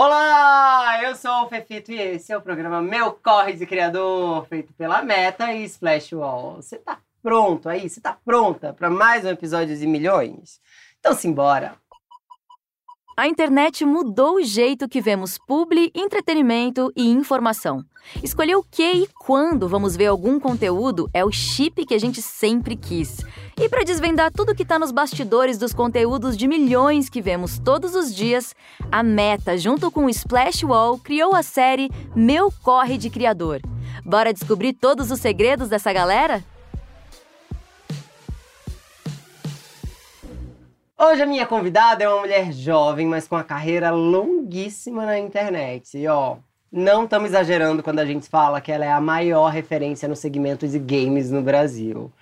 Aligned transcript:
Olá, 0.00 1.02
eu 1.02 1.16
sou 1.16 1.42
o 1.42 1.48
Fefito 1.48 1.90
e 1.90 2.00
esse 2.00 2.32
é 2.32 2.36
o 2.36 2.40
programa 2.40 2.80
Meu 2.80 3.10
Corre 3.14 3.54
de 3.54 3.66
Criador, 3.66 4.46
feito 4.46 4.72
pela 4.74 5.02
Meta 5.02 5.52
e 5.52 5.64
Splash 5.64 6.12
Wall. 6.12 6.62
Você 6.62 6.78
tá 6.78 7.00
pronto 7.20 7.68
aí? 7.68 7.90
Você 7.90 8.00
tá 8.00 8.16
pronta 8.24 8.72
para 8.72 8.88
mais 8.88 9.24
um 9.24 9.28
episódio 9.30 9.76
de 9.76 9.88
milhões? 9.88 10.60
Então 11.00 11.14
simbora! 11.14 11.74
A 13.18 13.26
internet 13.26 13.84
mudou 13.84 14.36
o 14.36 14.44
jeito 14.44 14.88
que 14.88 15.00
vemos 15.00 15.38
publi, 15.38 15.90
entretenimento 15.92 16.92
e 16.94 17.10
informação. 17.10 17.84
Escolher 18.22 18.54
o 18.54 18.62
que 18.62 18.92
e 18.92 19.08
quando 19.08 19.68
vamos 19.68 19.96
ver 19.96 20.06
algum 20.06 20.38
conteúdo 20.38 21.10
é 21.12 21.24
o 21.24 21.32
chip 21.32 21.84
que 21.84 21.94
a 21.94 21.98
gente 21.98 22.22
sempre 22.22 22.76
quis. 22.76 23.16
E 23.60 23.68
para 23.68 23.82
desvendar 23.82 24.30
tudo 24.30 24.54
que 24.54 24.62
está 24.62 24.78
nos 24.78 24.92
bastidores 24.92 25.58
dos 25.58 25.74
conteúdos 25.74 26.36
de 26.36 26.46
milhões 26.46 27.08
que 27.08 27.20
vemos 27.20 27.58
todos 27.58 27.96
os 27.96 28.14
dias, 28.14 28.54
a 28.88 29.02
Meta, 29.02 29.58
junto 29.58 29.90
com 29.90 30.04
o 30.04 30.10
Splash 30.10 30.62
Wall, 30.62 30.96
criou 31.00 31.34
a 31.34 31.42
série 31.42 31.90
Meu 32.14 32.52
Corre 32.62 32.96
de 32.96 33.10
Criador. 33.10 33.60
Bora 34.04 34.32
descobrir 34.32 34.74
todos 34.74 35.10
os 35.10 35.18
segredos 35.18 35.68
dessa 35.68 35.92
galera? 35.92 36.40
Hoje 41.00 41.22
a 41.22 41.26
minha 41.26 41.46
convidada 41.46 42.02
é 42.02 42.08
uma 42.08 42.18
mulher 42.22 42.52
jovem, 42.52 43.06
mas 43.06 43.28
com 43.28 43.36
uma 43.36 43.44
carreira 43.44 43.88
longuíssima 43.90 45.06
na 45.06 45.16
internet. 45.16 45.96
E 45.96 46.08
ó, 46.08 46.38
não 46.72 47.04
estamos 47.04 47.28
exagerando 47.28 47.84
quando 47.84 48.00
a 48.00 48.04
gente 48.04 48.28
fala 48.28 48.60
que 48.60 48.72
ela 48.72 48.84
é 48.84 48.90
a 48.90 49.00
maior 49.00 49.46
referência 49.46 50.08
no 50.08 50.16
segmento 50.16 50.66
de 50.66 50.76
games 50.76 51.30
no 51.30 51.40
Brasil. 51.40 52.12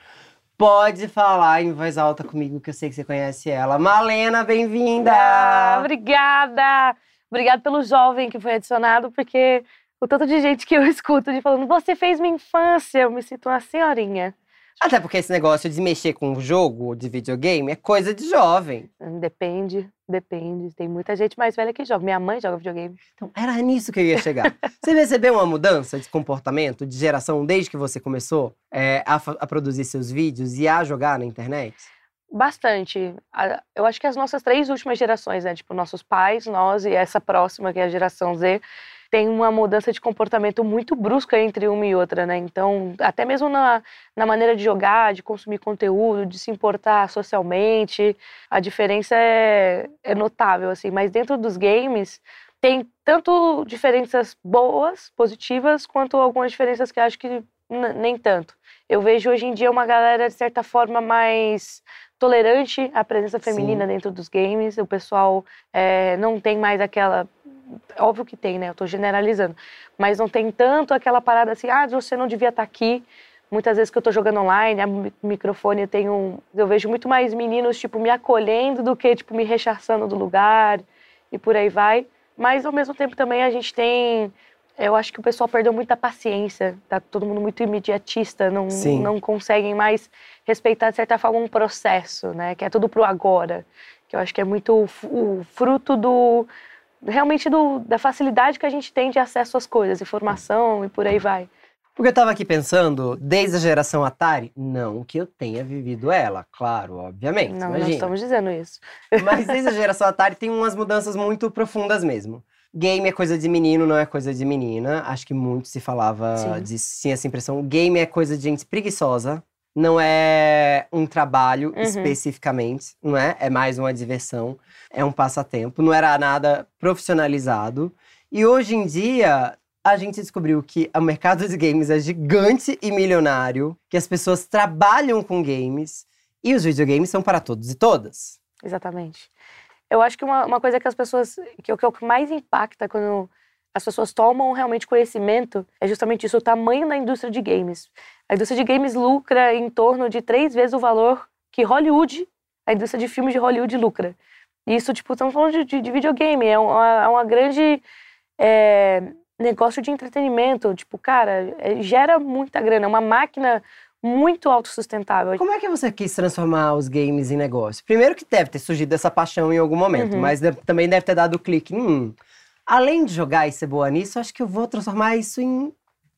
Pode 0.59 1.09
falar 1.09 1.63
em 1.63 1.73
voz 1.73 1.97
alta 1.97 2.23
comigo, 2.23 2.61
que 2.61 2.69
eu 2.69 2.75
sei 2.75 2.91
que 2.91 2.95
você 2.95 3.03
conhece 3.03 3.49
ela. 3.49 3.79
Malena, 3.79 4.45
bem-vinda! 4.45 5.11
Ah, 5.11 5.79
obrigada! 5.81 6.95
Obrigada 7.31 7.63
pelo 7.63 7.83
jovem 7.83 8.29
que 8.29 8.39
foi 8.39 8.57
adicionado, 8.57 9.11
porque 9.11 9.65
o 9.99 10.07
tanto 10.07 10.27
de 10.27 10.39
gente 10.43 10.67
que 10.67 10.77
eu 10.77 10.85
escuto 10.87 11.33
de 11.33 11.41
falando, 11.41 11.67
você 11.67 11.97
fez 11.97 12.21
minha 12.21 12.35
infância, 12.35 12.99
eu 12.99 13.11
me 13.11 13.23
sinto 13.23 13.49
uma 13.49 13.59
senhorinha. 13.59 14.35
Até 14.81 15.01
porque 15.01 15.17
esse 15.17 15.33
negócio 15.33 15.71
de 15.71 15.81
mexer 15.81 16.13
com 16.13 16.33
o 16.33 16.41
jogo 16.41 16.95
de 16.95 17.09
videogame 17.09 17.73
é 17.73 17.77
coisa 17.77 18.15
de 18.15 18.29
jovem. 18.29 18.91
Depende, 19.21 19.89
depende. 20.07 20.75
Tem 20.75 20.87
muita 20.87 21.17
gente 21.17 21.37
mais 21.39 21.57
velha 21.57 21.73
que 21.73 21.85
joga. 21.85 22.05
Minha 22.05 22.21
mãe 22.21 22.41
joga 22.41 22.59
videogame. 22.59 22.95
Então, 23.15 23.31
era 23.35 23.53
nisso 23.63 23.91
que 23.91 24.01
eu 24.01 24.05
ia 24.05 24.19
chegar. 24.19 24.55
você 24.85 24.95
percebeu 24.95 25.35
uma 25.35 25.47
mudança 25.47 25.99
de 25.99 26.09
comportamento, 26.09 26.87
de 26.87 26.97
geração, 26.97 27.45
desde 27.47 27.71
que 27.71 27.77
você 27.77 27.99
começou 27.99 28.55
é, 28.71 29.03
a, 29.07 29.15
a 29.15 29.47
produzir 29.47 29.85
seus 29.85 30.11
vídeos 30.11 30.59
e 30.59 30.69
a 30.69 30.85
jogar 30.85 31.19
na 31.19 31.25
internet? 31.25 31.75
Bastante. 32.31 33.15
Eu 33.75 33.87
acho 33.87 34.01
que 34.01 34.07
as 34.07 34.17
nossas 34.17 34.43
três 34.43 34.69
últimas 34.69 34.99
gerações, 34.99 35.45
né? 35.45 35.55
Tipo, 35.55 35.73
nossos 35.73 36.03
pais, 36.03 36.45
nós 36.47 36.85
e 36.85 36.93
essa 36.93 37.21
próxima, 37.21 37.73
que 37.73 37.79
é 37.79 37.85
a 37.85 37.89
geração 37.89 38.35
Z, 38.35 38.61
tem 39.11 39.29
uma 39.29 39.51
mudança 39.51 39.93
de 39.93 40.01
comportamento 40.01 40.63
muito 40.65 40.95
brusca 40.97 41.39
entre 41.39 41.69
uma 41.69 41.87
e 41.87 41.95
outra, 41.95 42.27
né? 42.27 42.37
Então, 42.37 42.95
até 42.99 43.25
mesmo 43.25 43.49
na, 43.49 43.83
na 44.15 44.27
maneira 44.27 44.57
de 44.57 44.63
jogar, 44.63 45.15
de 45.15 45.23
consumir 45.23 45.59
conteúdo, 45.59 46.27
de 46.27 46.39
se 46.39 46.51
importar 46.51 47.09
socialmente, 47.09 48.17
a 48.51 48.61
diferença 48.61 49.15
é, 49.15 49.89
é 50.03 50.15
notável, 50.15 50.71
assim. 50.71 50.91
Mas 50.91 51.11
dentro 51.11 51.37
dos 51.37 51.57
games, 51.57 52.21
tem 52.61 52.87
tanto 53.05 53.65
diferenças 53.67 54.37
boas, 54.45 55.11
positivas, 55.17 55.87
quanto 55.87 56.17
algumas 56.17 56.51
diferenças 56.51 56.91
que 56.91 57.01
acho 57.01 57.19
que 57.19 57.43
nem 57.69 58.17
tanto. 58.17 58.55
Eu 58.89 59.01
vejo 59.01 59.31
hoje 59.31 59.47
em 59.47 59.55
dia 59.55 59.71
uma 59.71 59.85
galera, 59.85 60.29
de 60.29 60.35
certa 60.35 60.63
forma, 60.63 61.01
mais 61.01 61.83
tolerante 62.19 62.91
à 62.95 63.05
presença 63.05 63.39
feminina 63.39 63.85
Sim. 63.87 63.93
dentro 63.93 64.11
dos 64.11 64.29
games. 64.29 64.79
O 64.79 64.87
pessoal 64.87 65.45
é, 65.73 66.17
não 66.17 66.41
tem 66.41 66.57
mais 66.57 66.81
aquela 66.81 67.29
óbvio 67.99 68.25
que 68.25 68.37
tem, 68.37 68.59
né? 68.59 68.69
Eu 68.69 68.75
tô 68.75 68.87
generalizando. 68.87 69.57
Mas 69.99 70.19
não 70.19 70.29
tem 70.29 70.51
tanto 70.51 70.95
aquela 70.95 71.21
parada 71.21 71.53
assim, 71.53 71.69
ah, 71.69 71.87
você 71.87 72.17
não 72.17 72.27
devia 72.27 72.49
estar 72.49 72.63
tá 72.63 72.67
aqui. 72.67 73.03
Muitas 73.51 73.77
vezes 73.77 73.91
que 73.91 73.99
eu 73.99 74.03
tô 74.03 74.11
jogando 74.11 74.41
online, 74.41 74.81
a 74.81 74.87
microfone 75.23 75.83
eu 75.83 75.89
tenho. 75.89 76.39
Eu 76.55 76.67
vejo 76.67 76.89
muito 76.89 77.09
mais 77.09 77.33
meninos, 77.33 77.79
tipo, 77.79 77.99
me 77.99 78.11
acolhendo 78.11 78.83
do 78.83 78.97
que, 78.97 79.15
tipo, 79.15 79.35
me 79.35 79.45
rechaçando 79.45 80.07
do 80.09 80.17
lugar 80.17 80.81
e 81.31 81.39
por 81.39 81.57
aí 81.57 81.69
vai. 81.69 82.07
Mas 82.37 82.67
ao 82.67 82.73
mesmo 82.73 82.95
tempo 82.95 83.15
também 83.15 83.43
a 83.43 83.51
gente 83.51 83.73
tem. 83.73 84.33
Eu 84.77 84.95
acho 84.95 85.13
que 85.13 85.21
o 85.21 85.23
pessoal 85.23 85.49
perdeu 85.49 85.73
muita 85.73 85.97
paciência, 85.97 86.77
tá 86.87 87.01
todo 87.01 87.25
mundo 87.25 87.41
muito 87.41 87.63
imediatista, 87.63 88.51
não, 88.51 88.69
não 89.01 89.19
conseguem 89.19 89.75
mais 89.75 90.11
respeitar, 90.45 90.91
de 90.91 90.97
certa 90.97 91.17
forma, 91.17 91.39
um 91.39 91.49
processo, 91.49 92.35
né? 92.35 92.55
Que 92.55 92.65
é 92.65 92.69
tudo 92.69 92.89
pro 92.89 93.03
agora. 93.03 93.65
Que 94.07 94.17
eu 94.17 94.21
acho 94.21 94.35
que 94.35 94.41
é 94.41 94.45
muito 94.45 94.87
o 95.05 95.45
fruto 95.55 95.97
do, 95.97 96.47
realmente 97.05 97.49
do, 97.49 97.81
da 97.81 97.99
facilidade 97.99 98.59
que 98.59 98.67
a 98.67 98.71
gente 98.71 98.93
tem 98.93 99.11
de 99.11 99.19
acesso 99.19 99.57
às 99.57 99.67
coisas, 99.67 100.01
informação 100.01 100.85
e 100.85 100.89
por 100.89 101.07
aí 101.07 101.19
vai. 101.19 101.49
Porque 101.95 102.11
eu 102.11 102.15
tava 102.15 102.31
aqui 102.31 102.45
pensando, 102.45 103.17
desde 103.17 103.57
a 103.57 103.59
geração 103.59 104.05
Atari, 104.05 104.53
não 104.55 105.03
que 105.03 105.19
eu 105.19 105.27
tenha 105.27 105.65
vivido 105.65 106.13
ela, 106.13 106.45
claro, 106.53 106.99
obviamente. 106.99 107.53
Não, 107.53 107.69
imagina. 107.69 107.85
não 107.85 107.91
estamos 107.91 108.21
dizendo 108.21 108.51
isso. 108.51 108.79
Mas 109.25 109.47
desde 109.49 109.71
a 109.71 109.73
geração 109.73 110.07
Atari 110.07 110.35
tem 110.35 110.51
umas 110.51 110.75
mudanças 110.75 111.17
muito 111.17 111.51
profundas 111.51 112.05
mesmo. 112.05 112.45
Game 112.75 113.09
é 113.09 113.13
coisa 113.13 113.39
de 113.39 113.49
menino, 113.49 113.87
não 113.87 113.97
é 113.97 114.05
coisa 114.05 114.35
de 114.35 114.45
menina. 114.45 115.05
Acho 115.07 115.27
que 115.27 115.33
muito 115.33 115.69
se 115.69 115.81
falava 115.81 116.37
Sim. 116.37 116.63
disso, 116.63 117.01
tinha 117.01 117.15
essa 117.15 117.27
impressão. 117.27 117.63
Game 117.63 117.99
é 117.99 118.05
coisa 118.05 118.37
de 118.37 118.43
gente 118.43 118.67
preguiçosa 118.67 119.43
não 119.77 120.01
é 120.01 120.87
um 120.91 121.07
trabalho 121.07 121.75
uhum. 121.77 121.83
especificamente, 121.83 122.97
não 123.03 123.15
é? 123.15 123.37
É 123.39 123.51
mais 123.51 123.79
uma 123.79 123.93
diversão, 123.93 124.59
é 124.91 125.05
um 125.05 125.13
passatempo, 125.13 125.83
não 125.83 125.93
era 125.93 126.17
nada 126.17 126.67
profissionalizado. 126.79 127.95
E 128.33 128.47
hoje 128.47 128.75
em 128.75 128.87
dia, 128.87 129.59
a 129.85 129.97
gente 129.99 130.19
descobriu 130.19 130.63
que 130.63 130.91
o 130.97 131.01
mercado 131.03 131.47
de 131.47 131.57
games 131.59 131.91
é 131.91 131.99
gigante 131.99 132.79
e 132.81 132.91
milionário, 132.91 133.77
que 133.91 133.99
as 133.99 134.07
pessoas 134.07 134.47
trabalham 134.47 135.23
com 135.23 135.43
games 135.43 136.07
e 136.43 136.55
os 136.55 136.65
videogames 136.65 137.11
são 137.11 137.21
para 137.23 137.39
todos 137.39 137.71
e 137.71 137.75
todas. 137.75 138.41
Exatamente. 138.65 139.29
Eu 139.91 140.01
acho 140.01 140.17
que 140.17 140.25
uma, 140.25 140.47
uma 140.47 140.61
coisa 140.61 140.81
que 140.81 140.89
as 140.89 140.95
pessoas. 140.95 141.37
que, 141.63 141.71
é 141.71 141.75
o 141.75 141.93
que 141.93 142.05
mais 142.05 142.31
impacta 142.31 142.89
quando 142.89 143.29
as 143.75 143.85
pessoas 143.85 144.15
tomam 144.15 144.53
realmente 144.53 144.87
conhecimento 144.87 145.67
é 145.79 145.87
justamente 145.87 146.25
isso, 146.25 146.39
o 146.39 146.41
tamanho 146.41 146.89
da 146.89 146.97
indústria 146.97 147.31
de 147.31 147.43
games. 147.43 147.91
A 148.29 148.35
indústria 148.35 148.65
de 148.65 148.65
games 148.65 148.95
lucra 148.95 149.55
em 149.55 149.71
torno 149.71 150.09
de 150.09 150.21
três 150.21 150.55
vezes 150.55 150.73
o 150.73 150.79
valor 150.79 151.29
que 151.53 151.63
Hollywood, 151.63 152.27
a 152.67 152.73
indústria 152.73 153.01
de 153.01 153.09
filmes 153.09 153.33
de 153.33 153.39
Hollywood 153.39 153.77
lucra. 153.77 154.17
Isso, 154.67 154.93
tipo, 154.93 155.13
estamos 155.13 155.33
falando 155.33 155.65
de, 155.65 155.81
de 155.81 155.91
videogame, 155.93 156.45
é 156.47 156.59
uma, 156.59 157.05
é 157.05 157.09
uma 157.09 157.25
grande 157.25 157.81
é, 158.39 159.03
negócio 159.39 159.81
de 159.81 159.91
entretenimento. 159.91 160.75
Tipo, 160.75 160.99
cara, 160.99 161.55
é, 161.59 161.81
gera 161.83 162.19
muita 162.19 162.61
grana, 162.61 162.85
é 162.85 162.89
uma 162.89 163.01
máquina 163.01 163.63
muito 164.03 164.49
autossustentável. 164.49 165.39
Como 165.39 165.53
é 165.53 165.61
que 165.61 165.69
você 165.69 165.91
quis 165.91 166.15
transformar 166.15 166.75
os 166.75 166.89
games 166.89 167.31
em 167.31 167.37
negócio? 167.37 167.85
Primeiro 167.85 168.15
que 168.15 168.27
deve 168.29 168.51
ter 168.51 168.59
surgido 168.59 168.95
essa 168.95 169.11
paixão 169.11 169.53
em 169.53 169.59
algum 169.59 169.77
momento, 169.77 170.15
uhum. 170.15 170.21
mas 170.21 170.41
deve, 170.41 170.59
também 170.67 170.89
deve 170.89 171.05
ter 171.05 171.15
dado 171.15 171.35
o 171.35 171.39
clique. 171.39 171.75
Hum, 171.75 172.13
além 172.65 173.05
de 173.05 173.15
jogar 173.15 173.47
e 173.47 173.53
ser 173.53 173.67
boa 173.67 173.89
nisso, 173.89 174.19
acho 174.19 174.35
que 174.35 174.43
eu 174.43 174.47
vou 174.47 174.67
transformar 174.67 175.17
isso 175.17 175.41
em 175.41 175.73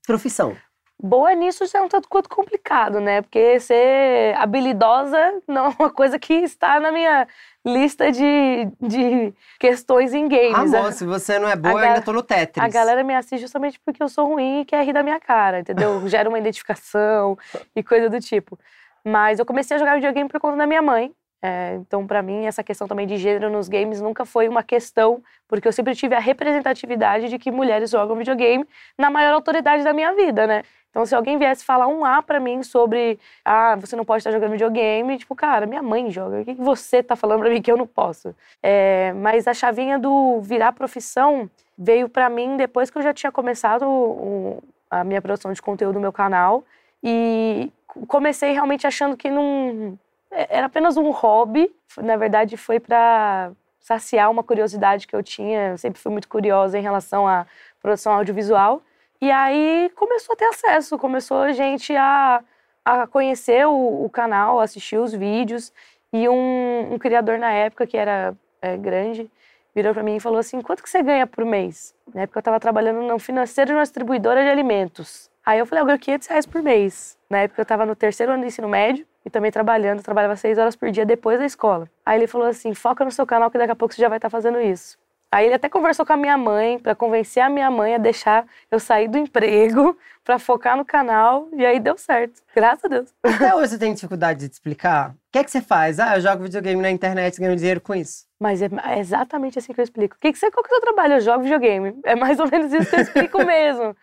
profissão. 0.07 0.57
Boa 1.01 1.33
nisso 1.33 1.65
já 1.67 1.79
é 1.79 1.83
um 1.83 1.89
tanto 1.89 2.09
quanto 2.09 2.29
complicado, 2.29 2.99
né? 2.99 3.23
Porque 3.23 3.61
ser 3.61 4.35
habilidosa 4.37 5.41
não 5.47 5.67
é 5.67 5.75
uma 5.79 5.91
coisa 5.91 6.19
que 6.19 6.35
está 6.35 6.81
na 6.81 6.91
minha 6.91 7.27
lista 7.65 8.11
de, 8.11 8.69
de 8.81 9.33
questões 9.61 10.13
em 10.13 10.27
games. 10.27 10.75
Amor, 10.75 10.93
se 10.93 11.05
você 11.05 11.39
não 11.39 11.49
é 11.49 11.55
boa, 11.55 11.81
a 11.81 11.85
eu 11.85 11.89
ainda 11.89 12.03
tô 12.03 12.13
no 12.13 12.23
Tetris. 12.23 12.65
A 12.65 12.69
galera 12.69 13.05
me 13.05 13.15
assiste 13.15 13.43
justamente 13.43 13.79
porque 13.79 14.03
eu 14.03 14.09
sou 14.09 14.27
ruim 14.27 14.63
e 14.63 14.65
quer 14.65 14.85
rir 14.85 14.93
da 14.93 15.05
minha 15.05 15.21
cara, 15.21 15.61
entendeu? 15.61 16.03
Gera 16.09 16.29
uma 16.29 16.39
identificação 16.39 17.39
e 17.77 17.83
coisa 17.83 18.11
do 18.11 18.19
tipo. 18.19 18.59
Mas 19.05 19.39
eu 19.39 19.47
comecei 19.47 19.77
a 19.77 19.79
jogar 19.79 19.95
videogame 19.95 20.29
por 20.29 20.41
conta 20.41 20.57
da 20.57 20.67
minha 20.67 20.83
mãe. 20.83 21.13
É, 21.41 21.77
então, 21.77 22.07
para 22.07 22.21
mim, 22.21 22.47
essa 22.47 22.65
questão 22.65 22.89
também 22.89 23.07
de 23.07 23.17
gênero 23.17 23.49
nos 23.49 23.69
games 23.69 24.01
nunca 24.01 24.25
foi 24.25 24.49
uma 24.49 24.63
questão, 24.63 25.23
porque 25.47 25.69
eu 25.69 25.73
sempre 25.73 25.95
tive 25.95 26.15
a 26.15 26.19
representatividade 26.19 27.29
de 27.29 27.39
que 27.39 27.51
mulheres 27.51 27.91
jogam 27.91 28.17
videogame 28.17 28.67
na 28.97 29.09
maior 29.09 29.35
autoridade 29.35 29.85
da 29.85 29.93
minha 29.93 30.13
vida, 30.15 30.47
né? 30.47 30.63
Então, 30.91 31.07
se 31.07 31.15
alguém 31.15 31.39
viesse 31.39 31.65
falar 31.65 31.87
um 31.87 32.05
A 32.05 32.21
para 32.23 32.41
mim 32.41 32.63
sobre, 32.63 33.21
ah, 33.45 33.77
você 33.77 33.95
não 33.95 34.05
pode 34.05 34.21
estar 34.21 34.33
jogando 34.33 34.53
videogame, 34.53 35.17
tipo, 35.19 35.35
cara, 35.37 35.67
minha 35.67 35.83
mãe 35.83 36.11
joga, 36.11 36.41
o 36.41 36.45
que 36.45 36.55
você 36.55 37.03
tá 37.03 37.15
falando 37.15 37.41
para 37.41 37.51
mim 37.51 37.63
que 37.63 37.71
eu 37.71 37.77
não 37.77 37.87
posso? 37.87 38.35
É, 38.61 39.13
mas 39.13 39.47
a 39.47 39.55
chavinha 39.55 39.99
do 39.99 40.41
virar 40.41 40.73
profissão 40.73 41.49
veio 41.77 42.09
para 42.09 42.29
mim 42.29 42.57
depois 42.57 42.91
que 42.91 42.99
eu 42.99 43.03
já 43.03 43.15
tinha 43.15 43.31
começado 43.31 43.85
o, 43.87 44.63
a 44.91 45.05
minha 45.05 45.23
produção 45.23 45.53
de 45.53 45.63
conteúdo 45.63 45.95
no 45.95 46.01
meu 46.01 46.13
canal 46.13 46.65
e 47.03 47.71
comecei 48.09 48.53
realmente 48.53 48.87
achando 48.87 49.17
que 49.17 49.31
não 49.31 49.97
era 50.31 50.67
apenas 50.67 50.97
um 50.97 51.11
hobby. 51.11 51.71
Na 51.97 52.17
verdade, 52.17 52.57
foi 52.57 52.79
para 52.79 53.53
saciar 53.81 54.31
uma 54.31 54.43
curiosidade 54.43 55.07
que 55.07 55.17
eu 55.17 55.23
tinha. 55.23 55.71
Eu 55.71 55.79
sempre 55.79 56.01
fui 56.01 56.13
muito 56.13 56.29
curiosa 56.29 56.79
em 56.79 56.83
relação 56.83 57.27
à 57.27 57.47
produção 57.81 58.13
audiovisual. 58.13 58.83
E 59.21 59.31
aí 59.31 59.91
começou 59.97 60.35
a 60.35 60.37
ter 60.37 60.45
acesso, 60.45 60.99
começou 60.99 61.39
a 61.39 61.53
gente 61.53 61.95
a, 61.97 62.43
a 62.85 63.07
conhecer 63.07 63.67
o, 63.67 64.05
o 64.05 64.11
canal, 64.11 64.61
assistir 64.61 64.99
os 64.99 65.13
vídeos. 65.13 65.73
E 66.13 66.29
um, 66.29 66.95
um, 66.95 66.99
criador 66.99 67.39
na 67.39 67.51
época 67.51 67.87
que 67.87 67.97
era 67.97 68.35
é, 68.63 68.77
grande 68.77 69.31
virou 69.75 69.93
para 69.93 70.03
mim 70.03 70.17
e 70.17 70.21
falou 70.21 70.39
assim: 70.39 70.61
quanto 70.61 70.83
que 70.83 70.89
você 70.89 71.03
ganha 71.03 71.27
por 71.27 71.45
mês? 71.45 71.95
Na 72.15 72.23
época 72.23 72.39
eu 72.39 72.41
estava 72.41 72.61
trabalhando 72.61 73.03
no 73.03 73.19
financeiro 73.19 73.71
de 73.71 73.75
uma 73.75 73.83
distribuidora 73.83 74.43
de 74.43 74.49
alimentos. 74.49 75.31
Aí 75.45 75.59
eu 75.59 75.67
falei, 75.67 75.83
eu 75.83 75.87
ganho 75.87 75.99
500 75.99 76.29
reais 76.29 76.47
por 76.47 76.63
mês. 76.63 77.19
Na 77.29 77.39
época 77.39 77.61
eu 77.61 77.63
estava 77.63 77.87
no 77.87 77.97
terceiro 77.97 78.33
ano 78.33 78.43
do 78.43 78.47
ensino 78.47 78.69
médio 78.69 79.07
e 79.29 79.31
também 79.31 79.51
trabalhando, 79.51 80.03
trabalhava 80.03 80.35
seis 80.35 80.59
horas 80.59 80.75
por 80.75 80.91
dia 80.91 81.07
depois 81.07 81.39
da 81.39 81.47
escola. 81.47 81.89
Aí 82.05 82.19
ele 82.19 82.27
falou 82.27 82.49
assim: 82.49 82.75
foca 82.75 83.05
no 83.05 83.11
seu 83.11 83.27
canal 83.27 83.51
que 83.51 83.59
daqui 83.59 83.71
a 83.71 83.77
pouco 83.77 83.95
você 83.95 84.03
já 84.03 84.09
vai 84.09 84.19
estar 84.19 84.29
tá 84.29 84.31
fazendo 84.31 84.61
isso. 84.61 84.99
Aí 85.31 85.45
ele 85.45 85.55
até 85.55 85.69
conversou 85.69 86.07
com 86.07 86.15
a 86.15 86.17
minha 86.17 86.39
mãe 86.39 86.79
para 86.79 86.95
convencer 86.95 87.43
a 87.43 87.51
minha 87.51 87.71
mãe 87.71 87.95
a 87.95 87.99
deixar 87.99 88.47
eu 88.71 88.81
sair 88.81 89.09
do 89.09 89.19
emprego 89.19 89.97
para 90.25 90.39
focar 90.39 90.75
no 90.75 90.87
canal 90.87 91.49
e 91.53 91.67
aí 91.67 91.79
deu 91.79 91.99
certo. 91.99 92.41
Graças 92.55 92.87
a 92.87 92.89
Deus. 92.89 93.15
Até 93.23 93.55
hoje 93.55 93.73
você 93.73 93.79
tem 93.79 93.93
dificuldade 93.93 94.41
de 94.41 94.49
te 94.49 94.55
explicar? 94.55 95.11
O 95.11 95.15
que 95.31 95.39
é 95.39 95.45
que 95.45 95.51
você 95.51 95.61
faz? 95.61 96.01
Ah, 96.01 96.17
eu 96.17 96.23
jogo 96.23 96.45
videogame 96.45 96.81
na 96.81 96.91
internet 96.91 97.37
e 97.37 97.41
ganho 97.41 97.57
dinheiro 97.57 97.81
com 97.81 97.95
isso. 97.95 98.27
Mas 98.41 98.63
é, 98.63 98.71
é 98.87 98.99
exatamente 98.99 99.59
assim 99.59 99.75
que 99.75 99.81
eu 99.81 99.85
explico. 99.85 100.17
O 100.17 100.19
que, 100.19 100.33
que 100.33 100.39
você, 100.39 100.51
qual 100.51 100.65
que 100.65 100.73
é 100.73 100.77
o 100.77 100.81
seu 100.81 100.87
trabalho? 100.87 101.15
Eu 101.15 101.21
jogo 101.21 101.43
videogame. 101.43 101.95
É 102.05 102.17
mais 102.17 102.41
ou 102.41 102.49
menos 102.51 102.73
isso 102.73 102.89
que 102.89 102.97
eu 102.97 103.01
explico 103.01 103.39
mesmo. 103.45 103.95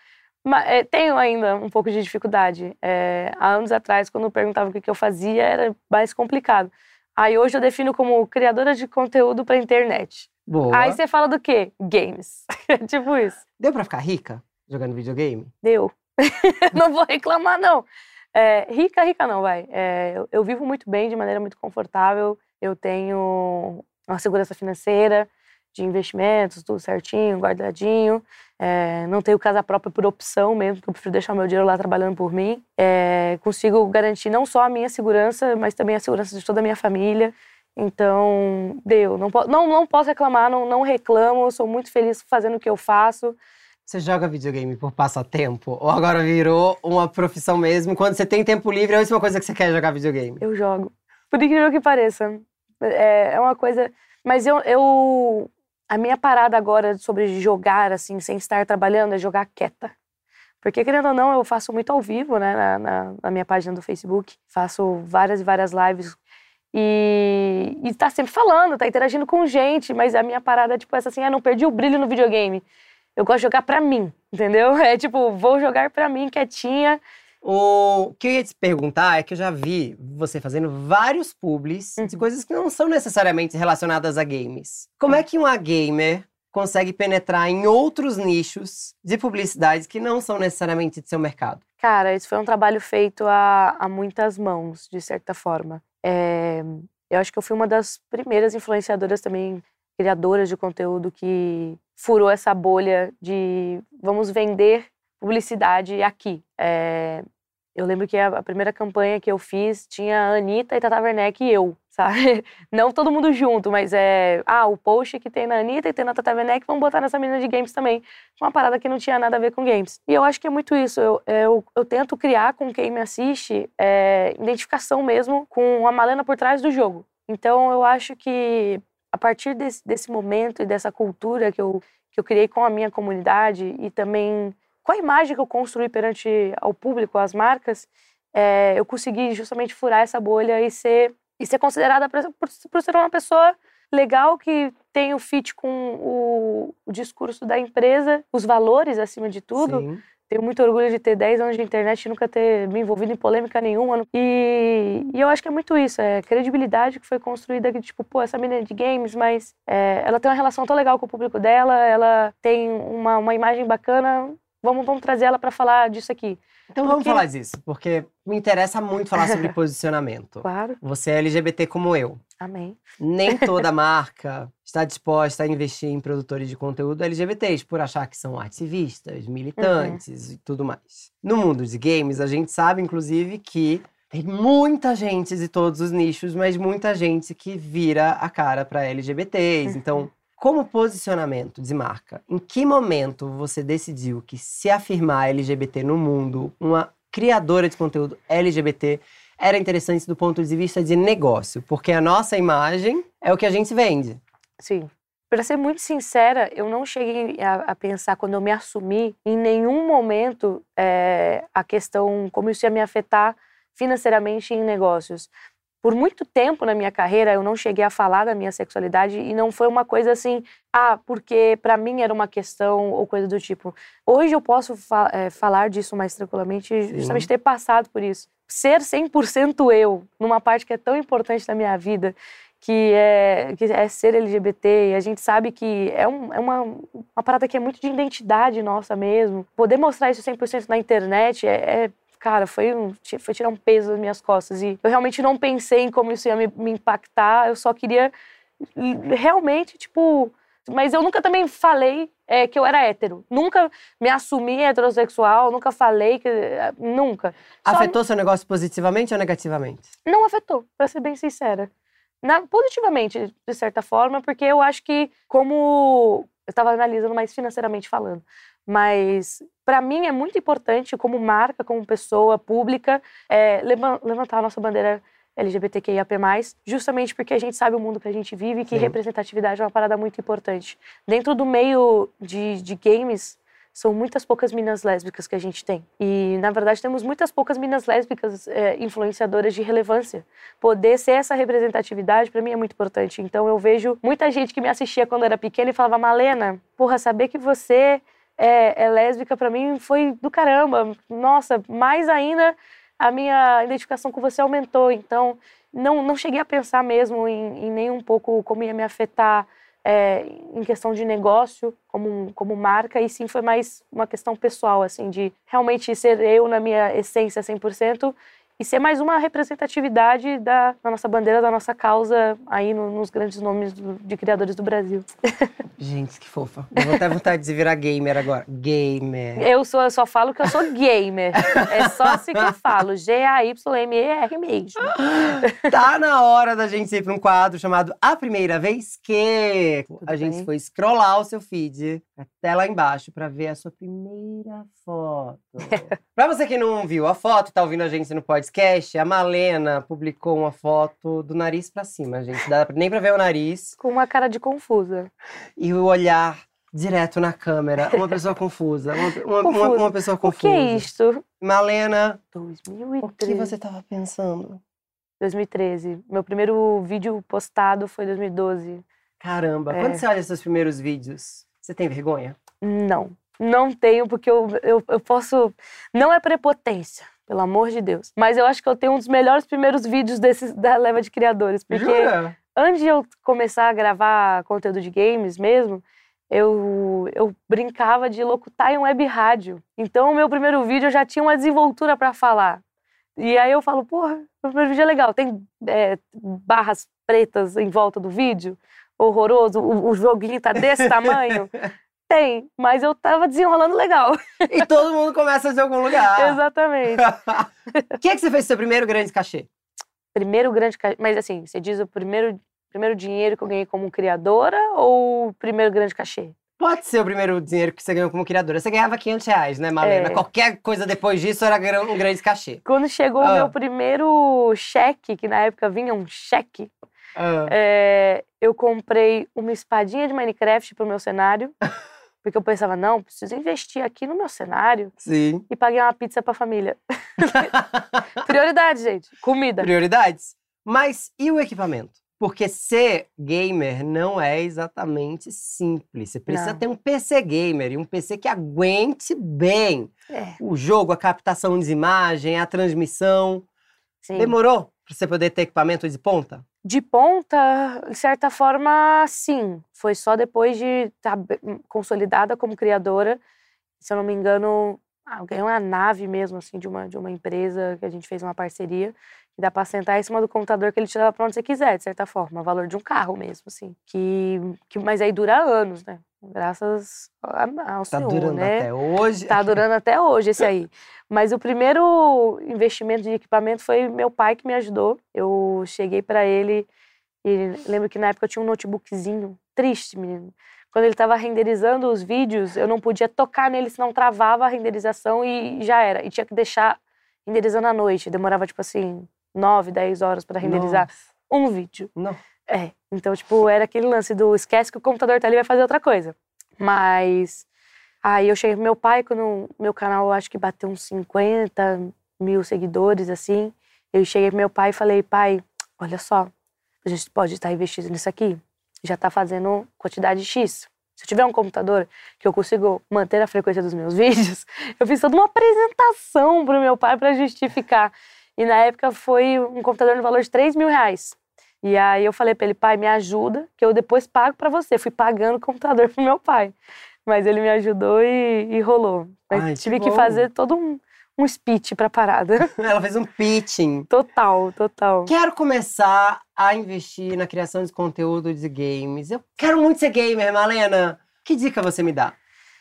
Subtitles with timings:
[0.46, 2.78] Mas, é, tenho ainda um pouco de dificuldade.
[2.80, 6.72] É, há anos atrás, quando perguntava o que, que eu fazia, era mais complicado.
[7.16, 10.30] Aí hoje eu defino como criadora de conteúdo para internet.
[10.46, 10.78] Boa.
[10.78, 11.72] Aí você fala do quê?
[11.80, 12.46] Games.
[12.88, 13.40] tipo isso.
[13.60, 15.48] Deu pra ficar rica jogando videogame?
[15.64, 15.92] Deu.
[16.76, 17.84] não vou reclamar, não.
[18.32, 19.66] É, rica, rica não, vai.
[19.72, 22.38] É, eu, eu, vivo muito bem, de maneira muito confortável.
[22.62, 25.28] Eu tenho uma segurança financeira
[25.76, 28.24] de investimentos, tudo certinho, guardadinho.
[28.58, 31.78] É, não tenho casa própria por opção mesmo, porque eu prefiro deixar meu dinheiro lá
[31.78, 32.64] trabalhando por mim.
[32.78, 36.64] É, consigo garantir não só a minha segurança, mas também a segurança de toda a
[36.64, 37.34] minha família.
[37.76, 39.18] Então, deu.
[39.18, 42.78] Não, não, não posso reclamar, não, não reclamo, sou muito feliz fazendo o que eu
[42.78, 43.36] faço.
[43.86, 45.78] Você joga videogame por passatempo?
[45.80, 47.96] Ou agora virou uma profissão mesmo?
[47.96, 50.38] Quando você tem tempo livre, é a última coisa que você quer jogar videogame?
[50.40, 50.92] Eu jogo.
[51.30, 52.40] Por incrível que pareça.
[52.82, 53.92] É, é uma coisa.
[54.26, 55.52] Mas eu, eu.
[55.88, 59.92] A minha parada agora sobre jogar, assim, sem estar trabalhando, é jogar quieta.
[60.62, 63.76] Porque, querendo ou não, eu faço muito ao vivo, né, na, na, na minha página
[63.76, 64.36] do Facebook.
[64.48, 66.18] Faço várias e várias lives
[66.78, 70.94] e, e tá sempre falando, tá interagindo com gente, mas a minha parada é tipo
[70.94, 72.62] essa assim, ah, não perdi o brilho no videogame.
[73.16, 74.74] Eu gosto de jogar pra mim, entendeu?
[74.84, 77.00] É tipo, vou jogar pra mim, quietinha.
[77.48, 81.96] O que eu ia te perguntar é que eu já vi você fazendo vários publis
[81.96, 82.08] uhum.
[82.08, 84.88] de coisas que não são necessariamente relacionadas a games.
[85.00, 90.40] Como é que uma gamer consegue penetrar em outros nichos de publicidade que não são
[90.40, 91.62] necessariamente de seu mercado?
[91.78, 95.84] Cara, isso foi um trabalho feito a, a muitas mãos, de certa forma.
[96.04, 96.64] É,
[97.12, 99.62] eu acho que eu fui uma das primeiras influenciadoras também,
[100.00, 104.88] criadoras de conteúdo que furou essa bolha de vamos vender
[105.20, 106.44] publicidade aqui.
[106.60, 107.24] É,
[107.76, 111.44] eu lembro que a, primeira campanha que eu fiz tinha a Anitta e Tata Werneck
[111.44, 112.44] e eu, sabe?
[112.72, 114.42] Não todo mundo junto, mas é.
[114.46, 117.20] Ah, o post que tem na Anitta e tem na Tata Werneck, vamos botar nessa
[117.20, 118.02] menina de games também.
[118.42, 120.00] Uma parada que não tinha nada a ver com games.
[120.08, 121.02] E eu acho que é muito isso.
[121.02, 126.24] Eu, eu, eu tento criar com quem me assiste é, identificação mesmo com a Malena
[126.24, 127.06] por trás do jogo.
[127.28, 128.80] Então eu acho que
[129.12, 131.82] a partir desse, desse momento e dessa cultura que eu,
[132.12, 134.54] que eu criei com a minha comunidade e também
[134.86, 136.30] com a imagem que eu construí perante
[136.62, 137.88] ao público, às marcas,
[138.32, 142.22] é, eu consegui justamente furar essa bolha e ser, e ser considerada por,
[142.70, 143.56] por ser uma pessoa
[143.92, 149.42] legal que tem o fit com o, o, discurso da empresa, os valores acima de
[149.42, 149.80] tudo.
[149.80, 150.00] Sim.
[150.28, 153.16] Tenho muito orgulho de ter 10 anos de internet e nunca ter me envolvido em
[153.16, 154.06] polêmica nenhuma.
[154.14, 158.04] E, e eu acho que é muito isso, é credibilidade que foi construída, que, tipo,
[158.04, 161.06] pô, essa menina é de games, mas é, ela tem uma relação tão legal com
[161.06, 164.34] o público dela, ela tem uma, uma imagem bacana,
[164.66, 166.38] vamos, vamos trazer ela para falar disso aqui.
[166.70, 166.88] Então porque...
[166.88, 170.42] vamos falar disso, porque me interessa muito falar sobre posicionamento.
[170.42, 170.76] Claro.
[170.82, 172.20] Você é LGBT como eu.
[172.38, 172.78] Amém.
[173.00, 178.18] Nem toda marca está disposta a investir em produtores de conteúdo LGBTs por achar que
[178.18, 180.34] são ativistas, militantes uhum.
[180.34, 181.12] e tudo mais.
[181.24, 185.92] No mundo de games, a gente sabe, inclusive, que tem muita gente de todos os
[185.92, 189.74] nichos, mas muita gente que vira a cara para LGBTs.
[189.74, 189.78] Uhum.
[189.78, 190.12] Então,
[190.46, 196.54] como posicionamento de marca, em que momento você decidiu que se afirmar LGBT no mundo,
[196.60, 199.00] uma criadora de conteúdo LGBT,
[199.40, 201.64] era interessante do ponto de vista de negócio?
[201.64, 204.22] Porque a nossa imagem é o que a gente vende.
[204.60, 204.88] Sim.
[205.32, 209.36] Para ser muito sincera, eu não cheguei a, a, pensar, quando eu me assumi, em
[209.36, 213.36] nenhum momento é, a questão, como isso ia me afetar
[213.74, 215.28] financeiramente em negócios
[215.86, 219.36] por muito tempo na minha carreira eu não cheguei a falar da minha sexualidade e
[219.36, 223.40] não foi uma coisa assim, ah, porque para mim era uma questão ou coisa do
[223.40, 223.72] tipo.
[224.04, 226.98] Hoje eu posso fa é, falar disso mais tranquilamente, Sim.
[226.98, 228.28] justamente ter passado por isso.
[228.48, 232.16] Ser 100% eu, numa parte que é tão importante da minha vida,
[232.60, 236.64] que é, que é ser LGBT, e a gente sabe que é, um, é uma,
[237.16, 239.46] uma parada que é muito de identidade nossa mesmo.
[239.56, 241.92] Poder mostrar isso 100% na internet é, é
[242.26, 244.64] cara, foi, um, foi tirar um peso das minhas costas.
[244.64, 248.12] E eu realmente não pensei em como isso ia me, me impactar, eu só queria
[249.16, 250.34] realmente, tipo.
[250.68, 253.24] Mas eu nunca também falei é, que eu era hétero.
[253.30, 253.70] Nunca
[254.02, 256.28] me assumi heterossexual, nunca falei que.
[256.80, 257.36] Nunca.
[257.64, 258.08] Afetou Só...
[258.08, 259.88] seu negócio positivamente ou negativamente?
[260.04, 261.70] Não afetou, pra ser bem sincera.
[262.24, 267.88] na, positivamente, de certa forma, porque eu acho que, como eu estava analisando mais financeiramente
[267.88, 268.24] falando,
[268.66, 274.62] mas para mim é muito importante, como marca, como pessoa pública, é, levantar a nossa
[274.62, 275.02] bandeira
[275.36, 276.16] LGBTQIAP+,
[276.66, 278.82] justamente porque a gente sabe o mundo que a gente vive e que Sim.
[278.82, 280.78] representatividade é uma parada muito importante.
[281.08, 283.38] Dentro do meio de, de games,
[283.76, 285.86] são muitas poucas minas lésbicas que a gente tem.
[286.00, 290.26] E, na verdade, temos muitas poucas minas lésbicas é, influenciadoras de relevância.
[290.62, 293.22] Poder ser essa representatividade, para mim, é muito importante.
[293.22, 296.98] Então, eu vejo muita gente que me assistia quando era pequena e falava, Malena, porra,
[296.98, 298.02] saber que você
[298.38, 300.96] é, é lésbica, para mim, foi do caramba.
[301.10, 302.56] Nossa, mais ainda
[302.98, 304.92] a minha identificação com você aumentou.
[304.92, 305.38] Então,
[305.74, 309.48] não, não cheguei a pensar mesmo em, em nem um pouco como ia me afetar
[309.84, 314.82] é, em questão de negócio, como, como marca, e sim foi mais uma questão pessoal,
[314.82, 318.16] assim, de realmente ser eu na minha essência 100%
[318.58, 323.10] e ser mais uma representatividade da, da nossa bandeira, da nossa causa aí no, nos
[323.10, 325.04] grandes nomes do, de criadores do Brasil.
[325.78, 326.66] Gente, que fofa.
[326.74, 328.46] Eu vou até vontade de virar gamer agora.
[328.48, 329.42] Gamer.
[329.42, 331.34] Eu, sou, eu só falo que eu sou gamer.
[331.70, 332.96] é só assim que eu falo.
[332.96, 334.82] G-A-Y-M-E-R mesmo.
[335.70, 339.84] tá na hora da gente ir para um quadro chamado A Primeira Vez Que.
[339.86, 340.46] Tudo a gente bem?
[340.46, 345.40] foi scrollar o seu feed até lá embaixo para ver a sua primeira foto.
[346.16, 349.06] para você que não viu a foto, tá ouvindo a gente no podcast, podcast, a
[349.06, 352.48] Malena publicou uma foto do nariz para cima, gente.
[352.50, 353.76] Dá nem para ver o nariz.
[353.76, 355.12] Com uma cara de confusa.
[355.58, 357.90] E o olhar direto na câmera.
[357.94, 358.94] Uma pessoa confusa.
[358.94, 360.48] Uma, uma, uma, uma pessoa confusa.
[360.48, 361.24] O que é isto?
[361.42, 362.20] Malena.
[362.34, 363.04] 2013.
[363.06, 364.62] O que você estava pensando?
[365.20, 366.04] 2013.
[366.10, 368.84] Meu primeiro vídeo postado foi 2012.
[369.18, 369.76] Caramba.
[369.76, 369.82] É.
[369.82, 372.36] Quando você olha seus primeiros vídeos, você tem vergonha?
[372.62, 373.12] Não.
[373.40, 375.54] Não tenho, porque eu, eu, eu posso.
[375.94, 378.12] Não é prepotência pelo amor de Deus.
[378.16, 381.10] Mas eu acho que eu tenho um dos melhores primeiros vídeos desses, da leva de
[381.10, 381.64] criadores.
[381.64, 382.38] Porque Jura?
[382.56, 385.84] antes de eu começar a gravar conteúdo de games mesmo,
[386.30, 389.62] eu, eu brincava de locutar em web rádio.
[389.78, 392.62] Então, o meu primeiro vídeo eu já tinha uma desenvoltura para falar.
[393.18, 395.14] E aí eu falo, porra, o primeiro vídeo é legal.
[395.14, 398.58] Tem é, barras pretas em volta do vídeo,
[398.98, 401.50] horroroso, o, o joguinho tá desse tamanho.
[402.08, 404.16] Tem, mas eu tava desenrolando legal.
[404.52, 406.20] E todo mundo começa de algum lugar.
[406.32, 407.02] Exatamente.
[407.94, 409.48] O que é que você fez seu primeiro grande cachê?
[410.14, 410.96] Primeiro grande cachê.
[411.00, 415.34] Mas assim, você diz o primeiro, primeiro dinheiro que eu ganhei como criadora ou o
[415.34, 416.32] primeiro grande cachê?
[416.58, 418.60] Pode ser o primeiro dinheiro que você ganhou como criadora.
[418.60, 420.08] Você ganhava 500 reais, né, Malena?
[420.08, 420.12] É.
[420.12, 422.62] Qualquer coisa depois disso era um grande cachê.
[422.64, 423.32] Quando chegou ah.
[423.32, 426.72] o meu primeiro cheque, que na época vinha um cheque,
[427.16, 427.48] ah.
[427.52, 431.52] é, eu comprei uma espadinha de Minecraft pro meu cenário.
[432.26, 435.46] Porque eu pensava, não, preciso investir aqui no meu cenário Sim.
[435.48, 436.76] e pagar uma pizza pra família.
[438.26, 439.12] Prioridades, gente.
[439.22, 439.62] Comida.
[439.62, 440.36] Prioridades.
[440.66, 442.00] Mas e o equipamento?
[442.18, 446.10] Porque ser gamer não é exatamente simples.
[446.10, 446.58] Você precisa não.
[446.58, 450.34] ter um PC gamer e um PC que aguente bem é.
[450.42, 453.44] o jogo, a captação de imagem, a transmissão.
[454.02, 454.18] Sim.
[454.18, 456.46] Demorou para você poder ter equipamento de ponta?
[456.64, 459.62] De ponta, de certa forma, sim.
[459.74, 463.20] Foi só depois de estar tá hum, consolidada como criadora.
[463.80, 467.10] Se eu não me engano, ah, ganhei uma nave mesmo, assim, de uma, de uma
[467.10, 468.94] empresa que a gente fez uma parceria.
[469.36, 471.44] Que dá para sentar em cima do computador que ele te leva para onde você
[471.44, 472.42] quiser, de certa forma.
[472.42, 473.76] O valor de um carro mesmo, assim.
[473.86, 474.40] Que,
[474.70, 476.00] que, mas aí dura anos, né?
[476.32, 478.58] Graças ao tá Senhor, durando né?
[478.60, 479.26] até hoje.
[479.26, 480.70] Tá durando até hoje esse aí.
[481.10, 485.00] Mas o primeiro investimento de equipamento foi meu pai que me ajudou.
[485.14, 486.68] Eu cheguei para ele
[487.24, 490.34] e lembro que na época eu tinha um notebookzinho triste, menino.
[490.72, 495.24] Quando ele estava renderizando os vídeos, eu não podia tocar nele, senão travava a renderização
[495.24, 496.06] e já era.
[496.06, 496.78] E tinha que deixar
[497.26, 498.10] renderizando à noite.
[498.10, 501.14] Demorava, tipo assim, 9, 10 horas para renderizar Nossa.
[501.32, 501.90] um vídeo.
[501.96, 502.16] Não.
[502.48, 502.72] É.
[502.92, 505.80] Então, tipo, era aquele lance do esquece que o computador tá ali vai fazer outra
[505.80, 506.16] coisa.
[506.58, 507.46] Mas
[508.02, 512.44] aí eu cheguei pro meu pai, quando meu canal acho que bateu uns 50 mil
[512.44, 513.54] seguidores, assim.
[513.92, 515.44] Eu cheguei pro meu pai e falei, pai,
[515.80, 516.30] olha só,
[516.86, 518.38] a gente pode estar investindo nisso aqui.
[518.84, 520.68] Já tá fazendo quantidade X.
[520.96, 521.88] Se eu tiver um computador
[522.20, 524.46] que eu consigo manter a frequência dos meus vídeos,
[524.80, 527.92] eu fiz toda uma apresentação pro meu pai para justificar.
[528.38, 531.16] E na época foi um computador no valor de 3 mil reais.
[531.64, 534.78] E aí eu falei para ele, pai, me ajuda, que eu depois pago para você.
[534.78, 536.54] Fui pagando o computador pro meu pai.
[537.06, 539.08] Mas ele me ajudou e, e rolou.
[539.30, 540.80] Mas Ai, tive que, que fazer todo um,
[541.18, 542.50] um speech pra parada.
[542.58, 543.84] Ela fez um pitching.
[543.86, 545.06] Total, total.
[545.06, 549.12] Quero começar a investir na criação de conteúdo de games.
[549.12, 551.00] Eu quero muito ser gamer, Malena.
[551.24, 552.14] Que dica você me dá?